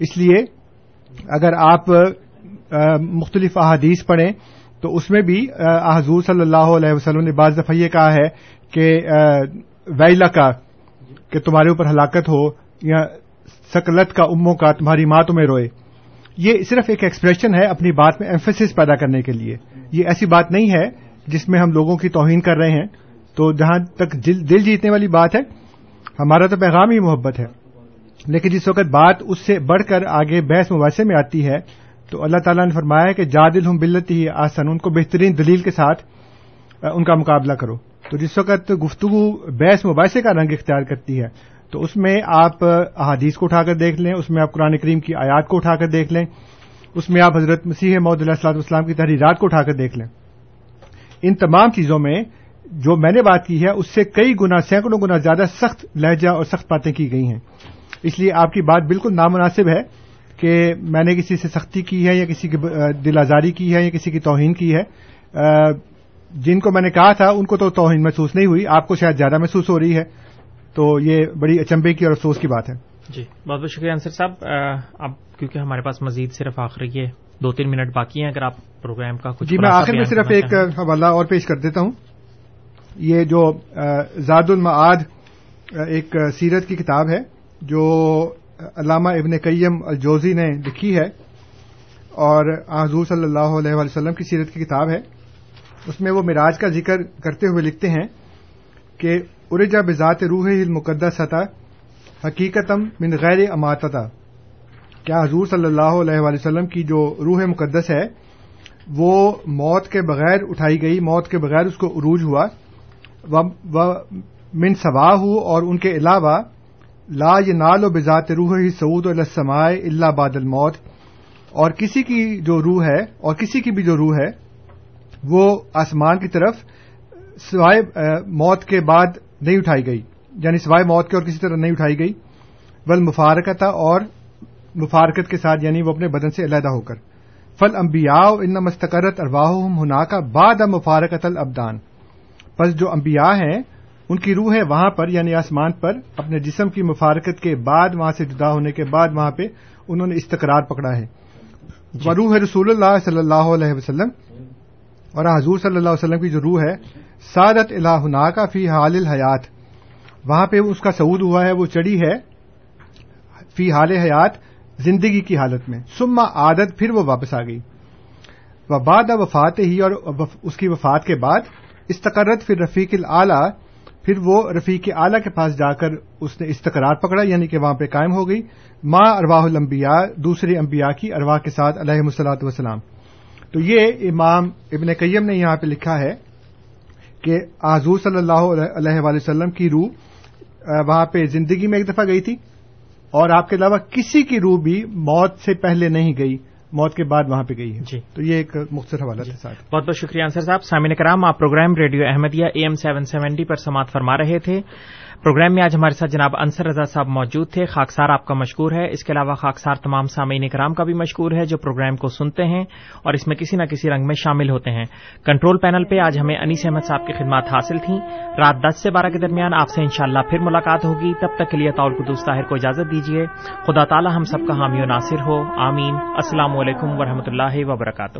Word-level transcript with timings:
اس 0.00 0.16
لیے 0.16 0.44
اگر 1.30 1.52
آپ 1.64 1.90
مختلف 3.00 3.56
احادیث 3.58 4.04
پڑھیں 4.06 4.30
تو 4.82 4.94
اس 4.96 5.10
میں 5.10 5.20
بھی 5.22 5.40
حضور 5.86 6.22
صلی 6.22 6.40
اللہ 6.40 6.72
علیہ 6.76 6.92
وسلم 6.92 7.24
نے 7.24 7.32
بعض 7.32 7.58
دفعہ 7.58 7.76
یہ 7.76 7.88
کہا 7.88 8.12
ہے 8.14 8.28
کہ 8.74 9.00
ویلا 9.86 10.26
کا، 10.26 10.50
کہ 11.30 11.38
تمہارے 11.40 11.68
اوپر 11.68 11.86
ہلاکت 11.86 12.28
ہو 12.28 12.48
یا 12.82 13.04
سکلت 13.74 14.12
کا 14.12 14.24
اموں 14.24 14.54
کا 14.54 14.72
تمہاری 14.72 15.04
ماں 15.04 15.22
تمہیں 15.22 15.46
روئے۔ 15.46 15.68
یہ 16.36 16.62
صرف 16.68 16.84
ایک 16.88 17.04
ایکسپریشن 17.04 17.54
ہے 17.54 17.64
اپنی 17.64 17.92
بات 17.92 18.20
میں 18.20 18.28
ایمفیس 18.28 18.74
پیدا 18.74 18.94
کرنے 18.94 19.22
کے 19.22 19.32
لیے۔ 19.32 19.56
یہ 19.92 20.04
ایسی 20.06 20.26
بات 20.26 20.50
نہیں 20.50 20.70
ہے 20.70 20.90
جس 21.26 21.48
میں 21.48 21.60
ہم 21.60 21.70
لوگوں 21.70 21.96
کی 21.96 22.08
توہین 22.08 22.40
کر 22.40 22.56
رہے 22.56 22.70
ہیں۔ 22.70 22.86
تو 23.36 23.52
جہاں 23.52 23.78
تک 23.96 24.12
دل 24.26 24.58
جیتنے 24.58 24.90
والی 24.90 25.08
بات 25.08 25.34
ہے، 25.34 25.40
ہمارا 26.18 26.46
تو 26.46 26.56
پیغام 26.56 26.90
ہی 26.90 27.00
محبت 27.00 27.38
ہے۔ 27.40 27.46
لیکن 28.26 28.48
جس 28.50 28.68
وقت 28.68 28.86
بات 28.90 29.16
اس 29.20 29.38
سے 29.38 29.58
بڑھ 29.58 29.82
کر 29.82 30.02
آگے 30.08 30.40
بحث 30.42 30.72
مباحثے 30.72 31.04
میں 31.04 31.16
آتی 31.18 31.46
ہے، 31.46 31.56
تو 32.10 32.22
اللہ 32.22 32.36
تعالیٰ 32.44 32.64
نے 32.64 32.70
فرمایا 32.70 33.12
کہ 33.12 33.24
جا 33.24 33.48
دل 33.48 33.66
ہوں 33.66 33.78
بلت 33.78 34.10
ہی 34.10 34.28
آسن 34.28 34.68
ان 34.68 34.78
کو 34.78 34.90
بہترین 34.90 35.38
دلیل 35.38 35.56
کے 35.56 35.70
ساتھ 35.70 36.02
ان 36.82 37.04
کا 37.04 37.14
مقابلہ 37.14 37.52
کرو۔ 37.52 37.93
تو 38.14 38.18
جس 38.18 38.36
وقت 38.38 38.70
گفتگو 38.84 39.20
بحث 39.52 39.84
مباحثے 39.84 40.20
کا 40.22 40.32
رنگ 40.32 40.52
اختیار 40.52 40.82
کرتی 40.82 41.22
ہے، 41.22 41.28
تو 41.70 41.82
اس 41.82 41.96
میں 41.96 42.20
آپ 42.24 42.64
احادیث 42.64 43.34
کو 43.34 43.46
اٹھا 43.46 43.62
کر 43.62 43.74
دیکھ 43.74 44.00
لیں، 44.00 44.12
اس 44.12 44.30
میں 44.30 44.42
آپ 44.42 44.52
قرآن 44.52 44.76
کریم 44.78 45.00
کی 45.00 45.14
آیات 45.14 45.48
کو 45.48 45.56
اٹھا 45.56 45.74
کر 45.76 45.86
دیکھ 45.86 46.12
لیں، 46.12 46.24
اس 46.94 47.10
میں 47.10 47.22
آپ 47.22 47.36
حضرت 47.36 47.66
مسیح 47.66 47.98
محدود 47.98 48.20
علیہ 48.20 48.30
السلام 48.30 48.54
والسلام 48.54 48.84
کی 48.84 48.94
تحریرات 48.94 49.38
کو 49.38 49.46
اٹھا 49.46 49.62
کر 49.62 49.72
دیکھ 49.72 49.98
لیں۔ 49.98 50.06
ان 51.22 51.34
تمام 51.34 51.70
چیزوں 51.70 51.98
میں 51.98 52.22
جو 52.64 52.96
میں 52.96 53.12
نے 53.12 53.22
بات 53.22 53.46
کی 53.46 53.62
ہے، 53.62 53.70
اس 53.70 53.86
سے 53.86 54.04
کئی 54.04 54.34
گنا 54.40 54.60
سینکڑوں 54.60 55.00
گنا 55.00 55.16
زیادہ 55.18 55.44
سخت 55.60 55.84
لہجہ 55.96 56.28
اور 56.28 56.44
سخت 56.44 56.70
باتیں 56.70 56.92
کی 56.92 57.12
گئی 57.12 57.26
ہیں۔ 57.26 57.38
اس 58.02 58.18
لیے 58.18 58.32
آپ 58.32 58.52
کی 58.52 58.62
بات 58.62 58.82
بالکل 58.82 59.14
نامناسب 59.14 59.68
ہے 59.68 59.82
کہ 60.36 60.74
میں 60.82 61.04
نے 61.04 61.14
کسی 61.16 61.36
سے 61.36 61.48
سختی 61.48 61.82
کی 61.82 62.06
ہے 62.08 62.14
یا 62.14 62.24
کسی 62.24 62.48
کی 62.48 62.56
دل 63.04 63.18
آزاری 63.18 63.52
کی 63.52 63.74
ہے 63.74 63.82
یا 63.82 63.90
کسی 63.90 64.10
کی 64.10 64.20
توہین 64.20 64.54
کی 64.54 64.74
ہے۔ 64.74 64.82
جن 66.30 66.60
کو 66.60 66.72
میں 66.72 66.82
نے 66.82 66.90
کہا 66.90 67.12
تھا 67.12 67.30
ان 67.30 67.46
کو 67.46 67.56
تو 67.56 67.70
توہین 67.70 68.02
محسوس 68.02 68.34
نہیں 68.34 68.46
ہوئی 68.46 68.66
آپ 68.66 68.88
کو 68.88 68.94
شاید 68.96 69.16
زیادہ 69.16 69.38
محسوس 69.38 69.70
ہو 69.70 69.80
رہی 69.80 69.96
ہے۔ 69.96 70.04
تو 70.74 71.00
یہ 71.00 71.26
بڑی 71.40 71.60
اچمبے 71.60 71.94
کی 71.94 72.04
اور 72.04 72.12
افسوس 72.12 72.38
کی 72.38 72.46
بات 72.46 72.70
ہے۔ 72.70 72.74
جی 73.08 73.24
بہت 73.48 73.60
بہت 73.60 73.70
شکریہ 73.70 73.90
انصر 73.90 74.10
صاحب۔ 74.10 74.30
اب 74.98 75.10
کیونکہ 75.38 75.58
ہمارے 75.58 75.80
پاس 75.80 76.02
مزید 76.02 76.32
صرف 76.32 76.58
آخری 76.58 76.88
یہ 76.94 77.06
دو 77.42 77.52
تین 77.52 77.70
منٹ 77.70 77.94
باقی 77.94 78.20
ہیں 78.20 78.28
اگر 78.28 78.42
آپ 78.42 78.82
پروگرام 78.82 79.16
کا 79.16 79.30
کچھ 79.30 79.48
جی 79.48 79.56
میں 79.58 79.70
آخر 79.72 79.96
میں 79.96 80.04
صرف 80.04 80.26
ایک 80.30 80.54
حوالہ 80.54 81.06
اور 81.06 81.24
پیش 81.24 81.46
کر 81.46 81.56
دیتا 81.56 81.80
ہوں۔ 81.80 81.90
یہ 82.96 83.24
جو 83.24 83.52
زاد 84.18 84.50
المعاد 84.50 84.96
ایک 85.88 86.16
سیرت 86.40 86.66
کی 86.66 86.76
کتاب 86.76 87.08
ہے 87.08 87.18
جو 87.62 87.82
علامہ 88.76 89.08
ابن 89.08 89.30
قیم 89.38 89.78
الجوزی 89.86 90.32
نے 90.32 90.50
لکھی 90.66 90.96
ہے 90.96 91.06
اور 92.10 92.58
حضور 92.84 93.04
صلی 93.04 93.24
اللہ 93.24 93.58
علیہ 93.58 93.74
وسلم 93.74 94.14
کی 94.14 94.24
سیرت 94.24 94.50
کی 94.50 94.64
کتاب 94.64 94.90
ہے۔ 94.90 95.13
اس 95.86 96.00
میں 96.00 96.12
وہ 96.12 96.22
مراج 96.22 96.58
کا 96.58 96.68
ذکر 96.68 97.02
کرتے 97.02 97.46
ہوئے 97.46 97.62
لکھتے 97.62 97.88
ہیں 97.90 98.06
کہ 98.98 99.18
ارجا 99.50 99.80
بذات 99.80 100.22
روح 100.22 100.46
المقدس 100.46 101.16
سطح 101.16 102.26
حقیقتم 102.26 102.84
من 103.00 103.16
غیر 103.22 103.50
اماتتا 103.50 104.02
کیا 105.04 105.20
حضور 105.20 105.46
صلی 105.46 105.64
اللہ 105.64 105.96
علیہ 106.02 106.20
وسلم 106.20 106.66
کی 106.66 106.82
جو 106.82 107.14
روح 107.24 107.44
مقدس 107.44 107.90
ہے، 107.90 108.04
وہ 108.96 109.32
موت 109.46 109.88
کے 109.88 110.02
بغیر 110.02 110.38
اٹھائی 110.48 110.80
گئی، 110.82 111.00
موت 111.00 111.28
کے 111.28 111.38
بغیر 111.38 111.66
اس 111.66 111.76
کو 111.76 111.86
عروج 111.86 112.22
ہوا۔ 112.22 112.46
من 114.54 114.74
سوا 114.74 115.14
ہو 115.14 115.38
اور 115.38 115.62
ان 115.62 115.78
کے 115.78 115.90
علاوہ، 115.90 116.38
لا 117.08 117.38
ینال 117.46 117.84
و 117.84 117.90
بذات 117.90 118.30
روح 118.30 118.58
ہی 118.58 118.70
سعود 118.70 119.06
السمائے 119.06 119.76
اللہ 119.76 120.10
باد 120.16 120.36
الموت۔ 120.36 120.76
اور 121.52 121.70
کسی 121.70 122.02
کی 122.02 122.40
جو 122.40 122.62
روح 122.62 122.84
ہے، 122.84 123.00
اور 123.20 123.34
کسی 123.34 123.60
کی 123.60 123.70
بھی 123.70 123.82
جو 123.82 123.96
روح 123.96 124.16
ہے 124.16 124.43
وہ 125.24 125.60
آسمان 125.74 126.18
کی 126.18 126.28
طرف 126.28 126.54
سوائے 127.50 127.80
موت 128.26 128.64
کے 128.64 128.80
بعد 128.80 129.06
نہیں 129.40 129.56
اٹھائی 129.56 129.86
گئی۔ 129.86 130.02
یعنی 130.38 130.58
سوائے 130.58 130.84
موت 130.84 131.10
کے 131.10 131.16
اور 131.16 131.24
کسی 131.24 131.38
طرح 131.38 131.56
نہیں 131.56 131.70
اٹھائی 131.70 131.98
گئی۔ 131.98 132.12
بل 132.86 133.02
مفارکت 133.02 133.62
اور 133.62 134.00
مفارکت 134.74 135.30
کے 135.30 135.36
ساتھ 135.36 135.64
یعنی 135.64 135.82
وہ 135.82 135.90
اپنے 135.90 136.08
بدن 136.08 136.30
سے 136.30 136.44
علیحدہ 136.44 136.68
ہو 136.68 136.80
کر۔ 136.80 136.94
فل 137.58 137.76
امبیا 137.76 138.14
ان 138.14 138.54
مستقرت 138.54 139.20
ارواہ 139.20 139.50
ہنا 139.78 140.04
کا 140.04 140.20
بعد 140.20 140.60
مفارکت 140.60 141.26
الابدان۔ 141.26 141.78
پس 142.56 142.74
جو 142.74 142.90
انبیاء 142.90 143.34
ہیں 143.34 143.62
ان 144.08 144.18
کی 144.18 144.34
روح 144.34 144.54
ہے 144.54 144.62
وہاں 144.62 144.90
پر 144.90 145.08
یعنی 145.08 145.34
آسمان 145.34 145.72
پر 145.72 145.92
اپنے 146.16 146.38
جسم 146.38 146.68
کی 146.68 146.82
مفارکت 146.82 147.40
کے 147.40 147.56
بعد 147.56 147.88
وہاں 147.94 148.12
سے 148.12 148.24
جدا 148.24 148.52
ہونے 148.52 148.72
کے 148.72 148.84
بعد 148.84 149.08
وہاں 149.14 149.30
پہ 149.30 149.42
انہوں 149.88 150.06
نے 150.06 150.14
استقرار 150.14 150.62
پکڑا 150.62 150.96
ہے۔ 150.96 151.06
جی۔ 151.94 152.10
روح 152.10 152.36
رسول 152.36 152.70
اللہ 152.70 152.98
صلی 153.04 153.18
اللہ 153.18 153.34
علیہ 153.34 153.72
وسلم 153.72 154.08
اور 155.14 155.38
حضور 155.38 155.58
صلی 155.58 155.76
اللہ 155.76 155.88
علیہ 155.88 156.04
وسلم 156.04 156.20
کی 156.20 156.30
جو 156.30 156.40
روح 156.40 156.60
ہے 156.60 156.76
سعادت 157.34 157.72
الہنا 157.72 158.30
کا 158.30 158.46
فی 158.46 158.68
حال 158.68 158.94
الحیات۔ 158.96 159.40
وہاں 160.24 160.46
پہ 160.46 160.58
اس 160.58 160.80
کا 160.80 160.90
سعود 160.90 161.22
ہوا 161.22 161.46
ہے، 161.46 161.52
وہ 161.52 161.66
چڑھی 161.66 161.98
ہے 161.98 162.14
فی 163.56 163.72
حال 163.72 163.92
حیات، 163.92 164.30
زندگی 164.78 165.20
کی 165.20 165.36
حالت 165.36 165.68
میں۔ 165.68 165.78
سما 165.98 166.24
عادت 166.34 166.78
پھر 166.78 166.90
وہ 166.90 167.04
واپس 167.04 167.34
آ 167.34 167.42
گئی۔ 167.42 167.58
و 168.70 168.78
بعد 168.78 169.04
وفات 169.08 169.58
ہی 169.58 169.80
اور 169.80 169.90
اس 170.42 170.56
کی 170.56 170.68
وفات 170.68 171.04
کے 171.04 171.14
بعد 171.14 171.40
استقرت 171.88 172.46
پھر 172.46 172.58
رفیق 172.58 172.94
العلی 172.94 173.50
پھر 174.02 174.14
وہ 174.24 174.52
رفیق 174.52 174.88
اعلی 174.96 175.20
کے 175.24 175.30
پاس 175.30 175.58
جا 175.58 175.72
کر 175.72 175.88
اس 176.20 176.40
نے 176.40 176.46
استقرار 176.46 176.94
پکڑا 176.94 177.22
یعنی 177.22 177.46
کہ 177.46 177.58
وہاں 177.58 177.74
پہ 177.74 177.86
قائم 177.86 178.12
ہو 178.12 178.28
گئی۔ 178.28 178.42
ماں 178.84 179.14
ارواہ 179.16 179.42
الانبیاء، 179.42 180.00
دوسرے 180.16 180.58
انبیاء 180.58 180.90
کی 181.00 181.12
ارواح 181.12 181.38
کے 181.38 181.50
ساتھ 181.50 181.78
علیہ 181.78 182.02
مسلاط 182.02 182.44
وسلام 182.44 182.78
تو 183.54 183.60
یہ 183.60 183.86
امام 184.00 184.44
ابن 184.72 184.86
قیم 184.98 185.24
نے 185.24 185.34
یہاں 185.34 185.56
پہ 185.56 185.66
لکھا 185.66 185.98
ہے 185.98 186.14
کہ 187.22 187.38
آزور 187.62 187.98
صلی 187.98 188.16
اللہ 188.16 188.64
علیہ 188.76 189.00
وآلہ 189.00 189.16
وسلم 189.16 189.50
کی 189.50 189.70
روح 189.70 189.88
وہاں 190.86 191.06
پہ 191.06 191.24
زندگی 191.24 191.66
میں 191.66 191.78
ایک 191.78 191.88
دفعہ 191.88 192.04
گئی 192.04 192.20
تھی 192.20 192.32
اور 193.10 193.30
آپ 193.30 193.48
کے 193.48 193.56
علاوہ 193.56 193.78
کسی 193.78 194.22
کی 194.22 194.40
روح 194.40 194.62
بھی 194.62 194.84
موت 194.84 195.38
سے 195.38 195.54
پہلے 195.54 195.88
نہیں 195.88 196.14
گئی 196.18 196.36
موت 196.72 196.94
کے 196.94 197.04
بعد 197.04 197.24
وہاں 197.28 197.42
پہ 197.42 197.54
گئی 197.56 197.74
ہے۔ 197.74 197.80
جی۔ 197.80 198.00
تو 198.14 198.22
یہ 198.22 198.34
ایک 198.34 198.56
مختصر 198.70 199.02
حوالہ 199.02 199.22
جی۔ 199.22 199.30
تھا 199.30 199.36
ساتھ۔ 199.36 199.74
بہت 199.74 199.84
بہت 199.84 199.96
شکریہ 199.96 200.22
انصر 200.22 200.40
صاحب۔ 200.40 200.62
سامعین 200.62 200.94
کرام 200.94 201.24
آپ 201.24 201.38
program 201.38 201.74
radio 201.74 202.06
Ahmadiyya 202.06 202.44
A 202.44 202.62
M 202.62 202.74
seven 202.74 203.04
seventy 203.04 203.44
پر 203.44 203.54
سماعت 203.54 203.92
فرما 203.92 204.16
رہے 204.16 204.38
تھے۔ 204.38 204.60
پروگرام 205.24 205.54
میں 205.54 205.62
آج 205.62 205.76
ہمارے 205.76 205.94
ساتھ 205.94 206.10
جناب 206.10 206.30
انصر 206.36 206.66
رضا 206.66 206.84
صاحب 206.84 207.08
موجود 207.08 207.50
تھے۔ 207.50 207.66
خاکسار 207.66 208.08
آپ 208.08 208.24
کا 208.24 208.34
مشکور 208.34 208.72
ہے۔ 208.72 208.90
اس 208.90 209.04
کے 209.04 209.12
علاوہ 209.12 209.34
خاکسار 209.34 209.74
تمام 209.74 210.04
سامعین 210.04 210.48
کرام 210.48 210.74
کا 210.74 210.84
بھی 210.84 210.94
مشکور 210.94 211.32
ہے 211.32 211.46
جو 211.46 211.58
پروگرام 211.58 211.96
کو 211.96 212.08
سنتے 212.08 212.44
ہیں 212.44 212.64
اور 213.02 213.12
اس 213.12 213.26
میں 213.26 213.36
کسی 213.36 213.56
نہ 213.56 213.62
کسی 213.62 213.90
رنگ 213.90 214.06
میں 214.06 214.14
شامل 214.14 214.50
ہوتے 214.50 214.70
ہیں۔ 214.70 214.84
کنٹرول 215.24 215.58
پینل 215.58 215.84
پہ 215.84 215.98
آج 215.98 216.18
ہمیں 216.18 216.36
انیس 216.36 216.66
احمد 216.66 216.84
صاحب 216.84 217.06
کی 217.06 217.12
خدمات 217.12 217.44
حاصل 217.52 217.78
تھیں۔ 217.78 218.00
رات 218.38 218.56
دس 218.68 218.82
سے 218.82 218.90
بارہ 218.90 219.08
کے 219.08 219.18
درمیان 219.18 219.54
آپ 219.54 219.68
سے 219.68 219.82
انشاءاللہ 219.82 220.18
پھر 220.30 220.38
ملاقات 220.38 220.84
ہوگی۔ 220.84 221.12
تب 221.20 221.28
تک 221.38 221.50
کے 221.50 221.56
لیے 221.56 221.70
طول 221.70 222.04
قدوس 222.04 222.24
طاہر 222.24 222.42
کو 222.42 222.54
اجازت 222.54 222.90
دیجیے۔ 222.90 223.26
خدا 223.66 223.84
تعالی 223.84 224.08
ہم 224.16 224.22
سب 224.22 224.38
کا 224.48 224.58
حامی 224.58 224.82
و 224.82 224.84
ناصر 224.84 225.20
ہو۔ 225.26 225.42
آمین۔ 225.60 225.94
السلام 225.94 226.58
علیکم 226.58 227.00
ورحمۃ 227.00 227.22
اللہ 227.26 227.70
وبرکاتہ۔ 227.70 228.18